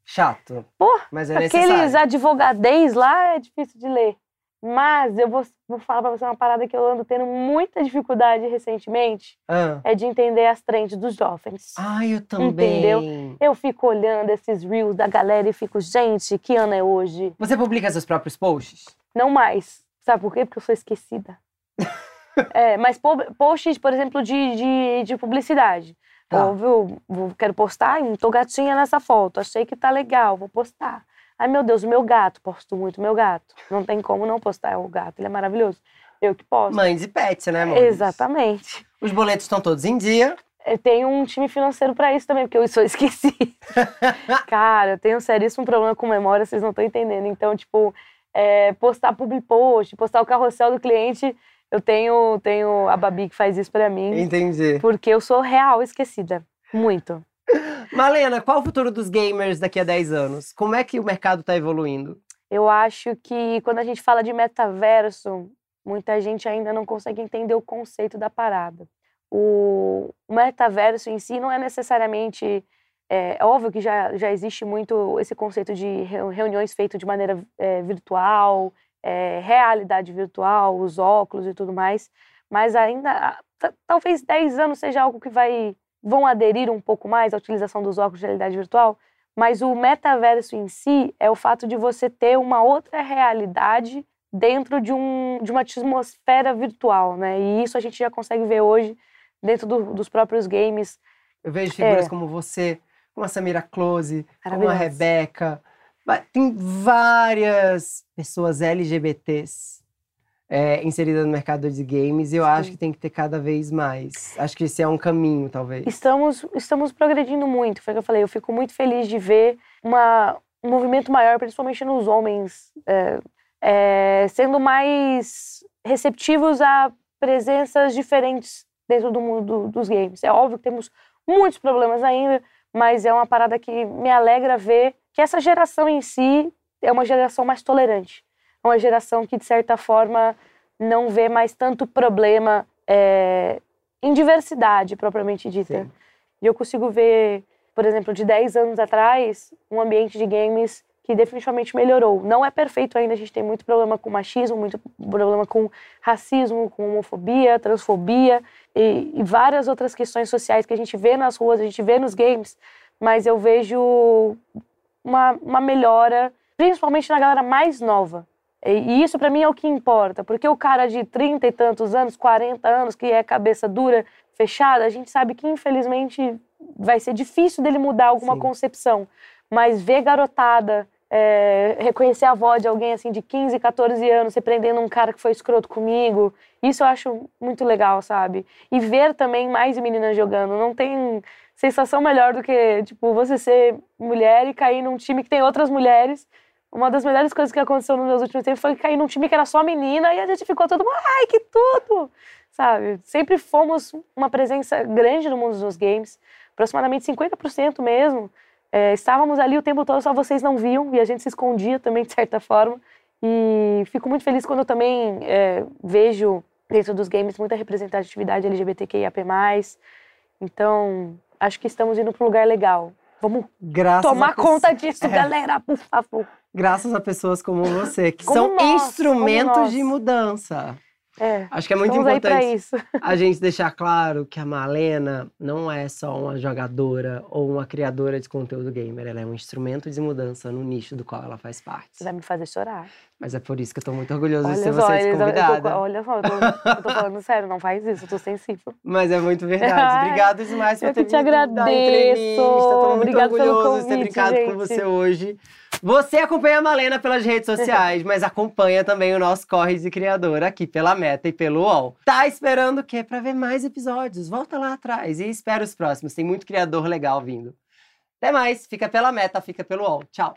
Chato. 0.04 0.64
Pô, 0.76 1.00
mas 1.10 1.30
é 1.30 1.36
aqueles 1.36 1.68
necessário. 1.68 1.98
advogadez 1.98 2.94
lá 2.94 3.34
é 3.34 3.38
difícil 3.38 3.80
de 3.80 3.88
ler. 3.88 4.16
Mas 4.64 5.18
eu 5.18 5.28
vou, 5.28 5.44
vou 5.66 5.80
falar 5.80 6.02
pra 6.02 6.10
você 6.12 6.24
uma 6.24 6.36
parada 6.36 6.68
que 6.68 6.76
eu 6.76 6.86
ando 6.92 7.04
tendo 7.04 7.26
muita 7.26 7.82
dificuldade 7.82 8.46
recentemente. 8.46 9.36
Ah. 9.48 9.80
É 9.82 9.94
de 9.94 10.06
entender 10.06 10.46
as 10.46 10.62
trends 10.62 10.96
dos 10.96 11.16
jovens. 11.16 11.74
Ah, 11.76 12.06
eu 12.06 12.24
também. 12.24 12.78
Entendeu? 12.78 13.36
Eu 13.40 13.54
fico 13.56 13.88
olhando 13.88 14.30
esses 14.30 14.62
reels 14.62 14.94
da 14.94 15.08
galera 15.08 15.48
e 15.48 15.52
fico, 15.52 15.80
gente, 15.80 16.38
que 16.38 16.54
ano 16.54 16.74
é 16.74 16.82
hoje? 16.82 17.34
Você 17.40 17.56
publica 17.56 17.90
seus 17.90 18.04
próprios 18.04 18.36
posts? 18.36 18.84
Não 19.12 19.28
mais. 19.28 19.84
Sabe 20.00 20.22
por 20.22 20.32
quê? 20.32 20.44
Porque 20.44 20.58
eu 20.58 20.62
sou 20.62 20.72
esquecida. 20.72 21.36
é, 22.54 22.76
mas 22.76 23.00
posts, 23.36 23.78
por 23.78 23.92
exemplo, 23.92 24.22
de, 24.22 24.56
de, 24.56 25.02
de 25.04 25.16
publicidade. 25.16 25.96
Tá. 26.28 26.46
Ou, 26.46 26.54
viu, 26.54 27.34
quero 27.36 27.52
postar, 27.52 28.00
tô 28.18 28.30
gatinha 28.30 28.74
nessa 28.74 28.98
foto, 28.98 29.38
achei 29.38 29.66
que 29.66 29.76
tá 29.76 29.90
legal, 29.90 30.36
vou 30.36 30.48
postar. 30.48 31.04
Ai, 31.42 31.48
meu 31.48 31.64
Deus, 31.64 31.82
o 31.82 31.88
meu 31.88 32.04
gato, 32.04 32.40
posto 32.40 32.76
muito 32.76 33.00
meu 33.00 33.16
gato. 33.16 33.52
Não 33.68 33.82
tem 33.82 34.00
como 34.00 34.24
não 34.24 34.38
postar 34.38 34.78
o 34.78 34.86
gato, 34.86 35.18
ele 35.18 35.26
é 35.26 35.28
maravilhoso. 35.28 35.76
Eu 36.20 36.36
que 36.36 36.44
posto. 36.44 36.76
Mães 36.76 37.02
e 37.02 37.08
pets, 37.08 37.48
né, 37.48 37.64
amor? 37.64 37.78
Exatamente. 37.78 38.86
Os 39.00 39.10
boletos 39.10 39.46
estão 39.46 39.60
todos 39.60 39.84
em 39.84 39.98
dia. 39.98 40.36
Eu 40.64 40.78
tenho 40.78 41.08
um 41.08 41.24
time 41.24 41.48
financeiro 41.48 41.96
para 41.96 42.14
isso 42.14 42.28
também, 42.28 42.44
porque 42.44 42.58
eu 42.58 42.68
sou 42.68 42.80
esqueci. 42.86 43.34
Cara, 44.46 44.92
eu 44.92 44.98
tenho 45.00 45.16
um 45.16 45.20
seríssimo 45.20 45.66
problema 45.66 45.96
com 45.96 46.06
memória, 46.06 46.46
vocês 46.46 46.62
não 46.62 46.70
estão 46.70 46.84
entendendo. 46.84 47.26
Então, 47.26 47.56
tipo, 47.56 47.92
é, 48.32 48.72
postar 48.74 49.12
public 49.12 49.44
post, 49.44 49.96
postar 49.96 50.20
o 50.20 50.26
carrossel 50.26 50.70
do 50.70 50.78
cliente, 50.78 51.36
eu 51.72 51.80
tenho, 51.80 52.38
tenho 52.38 52.88
a 52.88 52.96
Babi 52.96 53.28
que 53.28 53.34
faz 53.34 53.58
isso 53.58 53.72
para 53.72 53.90
mim. 53.90 54.16
Entendi. 54.16 54.78
Porque 54.78 55.10
eu 55.10 55.20
sou 55.20 55.40
real 55.40 55.82
esquecida. 55.82 56.46
Muito. 56.72 57.20
Malena, 57.92 58.40
qual 58.40 58.60
o 58.60 58.64
futuro 58.64 58.90
dos 58.90 59.08
gamers 59.08 59.58
daqui 59.58 59.78
a 59.78 59.84
10 59.84 60.12
anos? 60.12 60.52
Como 60.52 60.74
é 60.74 60.82
que 60.82 60.98
o 60.98 61.04
mercado 61.04 61.40
está 61.40 61.56
evoluindo? 61.56 62.20
Eu 62.50 62.68
acho 62.68 63.16
que 63.16 63.60
quando 63.62 63.78
a 63.78 63.84
gente 63.84 64.02
fala 64.02 64.22
de 64.22 64.32
metaverso, 64.32 65.50
muita 65.84 66.20
gente 66.20 66.48
ainda 66.48 66.72
não 66.72 66.84
consegue 66.84 67.20
entender 67.20 67.54
o 67.54 67.62
conceito 67.62 68.18
da 68.18 68.30
parada. 68.30 68.86
O 69.30 70.14
metaverso 70.28 71.10
em 71.10 71.18
si 71.18 71.40
não 71.40 71.50
é 71.50 71.58
necessariamente. 71.58 72.64
É, 73.08 73.36
é 73.38 73.44
óbvio 73.44 73.72
que 73.72 73.80
já, 73.80 74.16
já 74.16 74.30
existe 74.30 74.64
muito 74.64 75.18
esse 75.18 75.34
conceito 75.34 75.74
de 75.74 76.02
reuniões 76.02 76.72
feitas 76.74 76.98
de 76.98 77.06
maneira 77.06 77.42
é, 77.58 77.82
virtual, 77.82 78.72
é, 79.02 79.40
realidade 79.40 80.12
virtual, 80.12 80.78
os 80.78 80.98
óculos 80.98 81.46
e 81.46 81.54
tudo 81.54 81.72
mais, 81.72 82.10
mas 82.48 82.76
ainda, 82.76 83.38
talvez 83.86 84.22
10 84.22 84.58
anos 84.58 84.78
seja 84.78 85.02
algo 85.02 85.18
que 85.18 85.28
vai 85.28 85.74
vão 86.02 86.26
aderir 86.26 86.70
um 86.70 86.80
pouco 86.80 87.08
mais 87.08 87.32
à 87.32 87.36
utilização 87.36 87.82
dos 87.82 87.98
óculos 87.98 88.20
de 88.20 88.26
realidade 88.26 88.56
virtual, 88.56 88.98
mas 89.36 89.62
o 89.62 89.74
metaverso 89.74 90.56
em 90.56 90.68
si 90.68 91.14
é 91.18 91.30
o 91.30 91.34
fato 91.34 91.66
de 91.66 91.76
você 91.76 92.10
ter 92.10 92.38
uma 92.38 92.62
outra 92.62 93.00
realidade 93.00 94.04
dentro 94.32 94.80
de, 94.80 94.92
um, 94.92 95.38
de 95.42 95.50
uma 95.50 95.60
atmosfera 95.60 96.54
virtual, 96.54 97.16
né? 97.16 97.38
E 97.38 97.62
isso 97.62 97.76
a 97.76 97.80
gente 97.80 97.98
já 97.98 98.10
consegue 98.10 98.44
ver 98.44 98.60
hoje 98.60 98.96
dentro 99.42 99.66
do, 99.66 99.94
dos 99.94 100.08
próprios 100.08 100.46
games. 100.46 100.98
Eu 101.44 101.52
vejo 101.52 101.74
figuras 101.74 102.06
é. 102.06 102.08
como 102.08 102.26
você, 102.26 102.80
como 103.14 103.24
a 103.24 103.28
Samira 103.28 103.62
Close, 103.62 104.26
como 104.42 104.68
a 104.68 104.72
Rebeca. 104.72 105.62
Tem 106.32 106.54
várias 106.54 108.04
pessoas 108.16 108.60
LGBTs 108.60 109.81
é, 110.54 110.84
inserida 110.86 111.24
no 111.24 111.32
mercado 111.32 111.70
de 111.70 111.82
games 111.82 112.34
e 112.34 112.36
eu 112.36 112.44
Sim. 112.44 112.50
acho 112.50 112.70
que 112.72 112.76
tem 112.76 112.92
que 112.92 112.98
ter 112.98 113.08
cada 113.08 113.40
vez 113.40 113.70
mais. 113.70 114.36
Acho 114.38 114.54
que 114.54 114.64
esse 114.64 114.82
é 114.82 114.86
um 114.86 114.98
caminho, 114.98 115.48
talvez. 115.48 115.86
Estamos, 115.86 116.44
estamos 116.54 116.92
progredindo 116.92 117.46
muito, 117.46 117.80
foi 117.80 117.92
o 117.92 117.94
que 117.94 117.98
eu 118.00 118.02
falei. 118.02 118.22
Eu 118.22 118.28
fico 118.28 118.52
muito 118.52 118.74
feliz 118.74 119.08
de 119.08 119.18
ver 119.18 119.56
uma, 119.82 120.36
um 120.62 120.68
movimento 120.68 121.10
maior, 121.10 121.38
principalmente 121.38 121.82
nos 121.86 122.06
homens, 122.06 122.70
é, 122.86 123.18
é, 123.62 124.26
sendo 124.28 124.60
mais 124.60 125.64
receptivos 125.86 126.60
a 126.60 126.92
presenças 127.18 127.94
diferentes 127.94 128.66
dentro 128.86 129.10
do 129.10 129.22
mundo 129.22 129.68
dos 129.68 129.88
games. 129.88 130.22
É 130.22 130.30
óbvio 130.30 130.58
que 130.58 130.64
temos 130.64 130.90
muitos 131.26 131.58
problemas 131.58 132.02
ainda, 132.02 132.42
mas 132.74 133.06
é 133.06 133.12
uma 133.12 133.24
parada 133.24 133.58
que 133.58 133.86
me 133.86 134.10
alegra 134.10 134.58
ver 134.58 134.94
que 135.14 135.22
essa 135.22 135.40
geração 135.40 135.88
em 135.88 136.02
si 136.02 136.52
é 136.82 136.92
uma 136.92 137.06
geração 137.06 137.42
mais 137.42 137.62
tolerante 137.62 138.22
uma 138.62 138.78
geração 138.78 139.26
que, 139.26 139.36
de 139.36 139.44
certa 139.44 139.76
forma, 139.76 140.36
não 140.78 141.08
vê 141.08 141.28
mais 141.28 141.54
tanto 141.54 141.86
problema 141.86 142.66
é, 142.86 143.60
em 144.02 144.12
diversidade, 144.12 144.96
propriamente 144.96 145.48
dita. 145.48 145.82
Sim. 145.84 145.90
E 146.40 146.46
eu 146.46 146.54
consigo 146.54 146.90
ver, 146.90 147.44
por 147.74 147.84
exemplo, 147.84 148.12
de 148.12 148.24
10 148.24 148.56
anos 148.56 148.78
atrás, 148.78 149.52
um 149.70 149.80
ambiente 149.80 150.18
de 150.18 150.26
games 150.26 150.84
que 151.04 151.14
definitivamente 151.14 151.74
melhorou. 151.74 152.22
Não 152.22 152.44
é 152.44 152.50
perfeito 152.50 152.96
ainda, 152.96 153.14
a 153.14 153.16
gente 153.16 153.32
tem 153.32 153.42
muito 153.42 153.64
problema 153.64 153.98
com 153.98 154.08
machismo, 154.08 154.56
muito 154.56 154.78
problema 155.10 155.44
com 155.46 155.70
racismo, 156.00 156.70
com 156.70 156.90
homofobia, 156.90 157.58
transfobia 157.58 158.42
e, 158.74 159.12
e 159.14 159.22
várias 159.22 159.66
outras 159.66 159.94
questões 159.94 160.28
sociais 160.28 160.64
que 160.64 160.72
a 160.72 160.76
gente 160.76 160.96
vê 160.96 161.16
nas 161.16 161.36
ruas, 161.36 161.60
a 161.60 161.64
gente 161.64 161.82
vê 161.82 161.98
nos 161.98 162.14
games, 162.14 162.56
mas 163.00 163.26
eu 163.26 163.36
vejo 163.36 164.36
uma, 165.02 165.32
uma 165.42 165.60
melhora, 165.60 166.32
principalmente 166.56 167.10
na 167.10 167.18
galera 167.18 167.42
mais 167.42 167.80
nova. 167.80 168.26
E 168.64 169.02
isso 169.02 169.18
para 169.18 169.30
mim 169.30 169.42
é 169.42 169.48
o 169.48 169.54
que 169.54 169.66
importa, 169.66 170.22
porque 170.22 170.46
o 170.46 170.56
cara 170.56 170.86
de 170.86 171.04
30 171.04 171.46
e 171.46 171.52
tantos 171.52 171.94
anos, 171.94 172.16
40 172.16 172.68
anos, 172.68 172.94
que 172.94 173.06
é 173.06 173.22
cabeça 173.22 173.68
dura, 173.68 174.04
fechada, 174.34 174.84
a 174.84 174.88
gente 174.88 175.10
sabe 175.10 175.34
que 175.34 175.46
infelizmente 175.46 176.38
vai 176.76 177.00
ser 177.00 177.12
difícil 177.12 177.62
dele 177.62 177.78
mudar 177.78 178.06
alguma 178.06 178.34
Sim. 178.34 178.40
concepção. 178.40 179.08
Mas 179.50 179.82
ver 179.82 180.02
garotada, 180.02 180.88
é, 181.10 181.76
reconhecer 181.78 182.24
a 182.24 182.34
voz 182.34 182.62
de 182.62 182.68
alguém 182.68 182.92
assim 182.92 183.10
de 183.10 183.20
15, 183.20 183.58
14 183.58 184.10
anos, 184.10 184.34
repreendendo 184.34 184.80
um 184.80 184.88
cara 184.88 185.12
que 185.12 185.20
foi 185.20 185.32
escroto 185.32 185.68
comigo, 185.68 186.32
isso 186.62 186.82
eu 186.82 186.86
acho 186.86 187.28
muito 187.40 187.64
legal, 187.64 188.00
sabe? 188.00 188.46
E 188.70 188.80
ver 188.80 189.12
também 189.12 189.48
mais 189.48 189.76
meninas 189.78 190.16
jogando, 190.16 190.56
não 190.56 190.74
tem 190.74 191.22
sensação 191.54 192.00
melhor 192.00 192.32
do 192.32 192.42
que, 192.42 192.82
tipo, 192.84 193.12
você 193.12 193.36
ser 193.36 193.74
mulher 193.98 194.48
e 194.48 194.54
cair 194.54 194.82
num 194.82 194.96
time 194.96 195.22
que 195.22 195.28
tem 195.28 195.42
outras 195.42 195.68
mulheres 195.68 196.26
uma 196.72 196.90
das 196.90 197.04
melhores 197.04 197.34
coisas 197.34 197.52
que 197.52 197.60
aconteceu 197.60 197.96
nos 197.96 198.06
meus 198.06 198.22
últimos 198.22 198.42
tempos 198.44 198.60
foi 198.60 198.74
cair 198.74 198.96
num 198.96 199.06
time 199.06 199.28
que 199.28 199.34
era 199.34 199.44
só 199.44 199.62
menina 199.62 200.12
e 200.14 200.20
a 200.20 200.26
gente 200.26 200.44
ficou 200.44 200.66
todo 200.66 200.82
mundo, 200.82 200.96
ai, 201.18 201.26
que 201.26 201.40
tudo! 201.40 202.10
Sabe? 202.50 202.98
Sempre 203.04 203.36
fomos 203.38 203.94
uma 204.16 204.30
presença 204.30 204.82
grande 204.82 205.28
no 205.28 205.36
mundo 205.36 205.58
dos 205.58 205.76
games, 205.76 206.18
aproximadamente 206.52 207.04
50% 207.04 207.82
mesmo. 207.82 208.30
É, 208.70 208.94
estávamos 208.94 209.38
ali 209.38 209.58
o 209.58 209.62
tempo 209.62 209.84
todo, 209.84 210.00
só 210.00 210.14
vocês 210.14 210.42
não 210.42 210.56
viam 210.56 210.94
e 210.94 211.00
a 211.00 211.04
gente 211.04 211.22
se 211.22 211.28
escondia 211.28 211.78
também, 211.78 212.04
de 212.04 212.12
certa 212.12 212.40
forma. 212.40 212.80
E 213.22 213.84
fico 213.86 214.08
muito 214.08 214.24
feliz 214.24 214.44
quando 214.46 214.60
eu 214.60 214.64
também 214.64 215.18
é, 215.22 215.64
vejo 215.84 216.42
dentro 216.68 216.94
dos 216.94 217.06
games 217.06 217.38
muita 217.38 217.54
representatividade 217.54 218.46
LGBTQIAP+. 218.46 219.20
Então, 220.40 221.18
acho 221.38 221.60
que 221.60 221.66
estamos 221.66 221.98
indo 221.98 222.12
para 222.12 222.24
um 222.24 222.26
lugar 222.26 222.46
legal. 222.46 222.92
Vamos 223.22 223.44
Graças 223.60 224.10
tomar 224.10 224.34
conta 224.34 224.72
disso, 224.72 225.04
é. 225.06 225.08
galera, 225.08 225.60
por 225.60 225.78
favor. 225.78 226.26
Graças 226.52 226.92
a 226.92 227.00
pessoas 227.00 227.40
como 227.40 227.62
você, 227.62 228.10
que 228.10 228.24
como 228.24 228.36
são 228.36 228.56
nós, 228.56 228.82
instrumentos 228.88 229.70
de 229.70 229.84
mudança. 229.84 230.76
É, 231.20 231.46
Acho 231.50 231.68
que 231.68 231.74
é 231.74 231.76
muito 231.76 231.96
importante 231.96 232.64
a 233.00 233.14
gente 233.14 233.38
deixar 233.38 233.70
claro 233.70 234.26
que 234.26 234.40
a 234.40 234.46
Malena 234.46 235.30
não 235.38 235.70
é 235.70 235.86
só 235.88 236.18
uma 236.18 236.38
jogadora 236.38 237.22
ou 237.28 237.50
uma 237.50 237.64
criadora 237.66 238.18
de 238.18 238.28
conteúdo 238.28 238.72
gamer. 238.72 239.06
Ela 239.06 239.20
é 239.20 239.26
um 239.26 239.34
instrumento 239.34 239.90
de 239.90 240.00
mudança 240.00 240.50
no 240.50 240.64
nicho 240.64 240.96
do 240.96 241.04
qual 241.04 241.22
ela 241.22 241.38
faz 241.38 241.60
parte. 241.60 241.90
Você 241.92 242.04
vai 242.04 242.14
me 242.14 242.22
fazer 242.22 242.46
chorar. 242.46 242.88
Mas 243.22 243.36
é 243.36 243.38
por 243.38 243.60
isso 243.60 243.72
que 243.72 243.78
eu 243.78 243.84
tô 243.84 243.92
muito 243.92 244.12
orgulhoso 244.12 244.48
olha 244.48 244.56
de 244.56 244.62
ser 244.64 244.72
só, 244.74 244.84
você 244.84 245.12
convidada. 245.12 245.70
Tô, 245.70 245.78
olha 245.78 246.02
só, 246.02 246.16
eu 246.16 246.22
tô, 246.22 246.68
eu 246.70 246.82
tô, 246.82 246.90
falando 246.90 247.22
sério, 247.22 247.48
não 247.48 247.60
faz 247.60 247.86
isso, 247.86 248.04
eu 248.04 248.08
tô 248.08 248.18
sensível. 248.18 248.74
Mas 248.82 249.12
é 249.12 249.20
muito 249.20 249.46
verdade. 249.46 250.06
Obrigada 250.10 250.44
demais 250.44 250.80
por 250.80 250.88
eu 250.88 250.92
ter 250.92 251.04
te 251.04 251.14
agradeço. 251.14 252.42
Tô 252.42 252.88
muito 252.88 252.96
Obrigada 252.96 253.32
orgulhoso 253.32 253.62
convite, 253.62 253.82
de 253.84 253.88
ter 253.88 253.96
brincado 253.98 254.34
gente. 254.34 254.50
com 254.50 254.58
você 254.58 254.84
hoje. 254.84 255.38
Você 255.80 256.16
acompanha 256.16 256.58
a 256.58 256.62
Malena 256.62 256.98
pelas 256.98 257.24
redes 257.24 257.46
sociais, 257.46 258.02
mas 258.02 258.24
acompanha 258.24 258.82
também 258.82 259.14
o 259.14 259.20
nosso 259.20 259.46
Corre 259.46 259.78
de 259.78 259.88
Criador 259.88 260.42
aqui 260.42 260.66
pela 260.66 260.96
Meta 260.96 261.28
e 261.28 261.32
pelo 261.32 261.60
UOL. 261.60 261.96
Tá 262.04 262.26
esperando 262.26 262.80
o 262.80 262.84
quê? 262.84 263.04
Pra 263.04 263.20
ver 263.20 263.34
mais 263.34 263.64
episódios? 263.64 264.28
Volta 264.28 264.58
lá 264.58 264.72
atrás 264.72 265.20
e 265.20 265.30
espera 265.30 265.62
os 265.62 265.76
próximos. 265.76 266.12
Tem 266.12 266.24
muito 266.24 266.44
criador 266.44 266.88
legal 266.88 267.20
vindo. 267.20 267.54
Até 268.20 268.32
mais. 268.32 268.66
Fica 268.66 268.88
pela 268.88 269.12
Meta, 269.12 269.40
fica 269.40 269.62
pelo 269.62 269.84
UOL. 269.84 270.02
Tchau. 270.10 270.34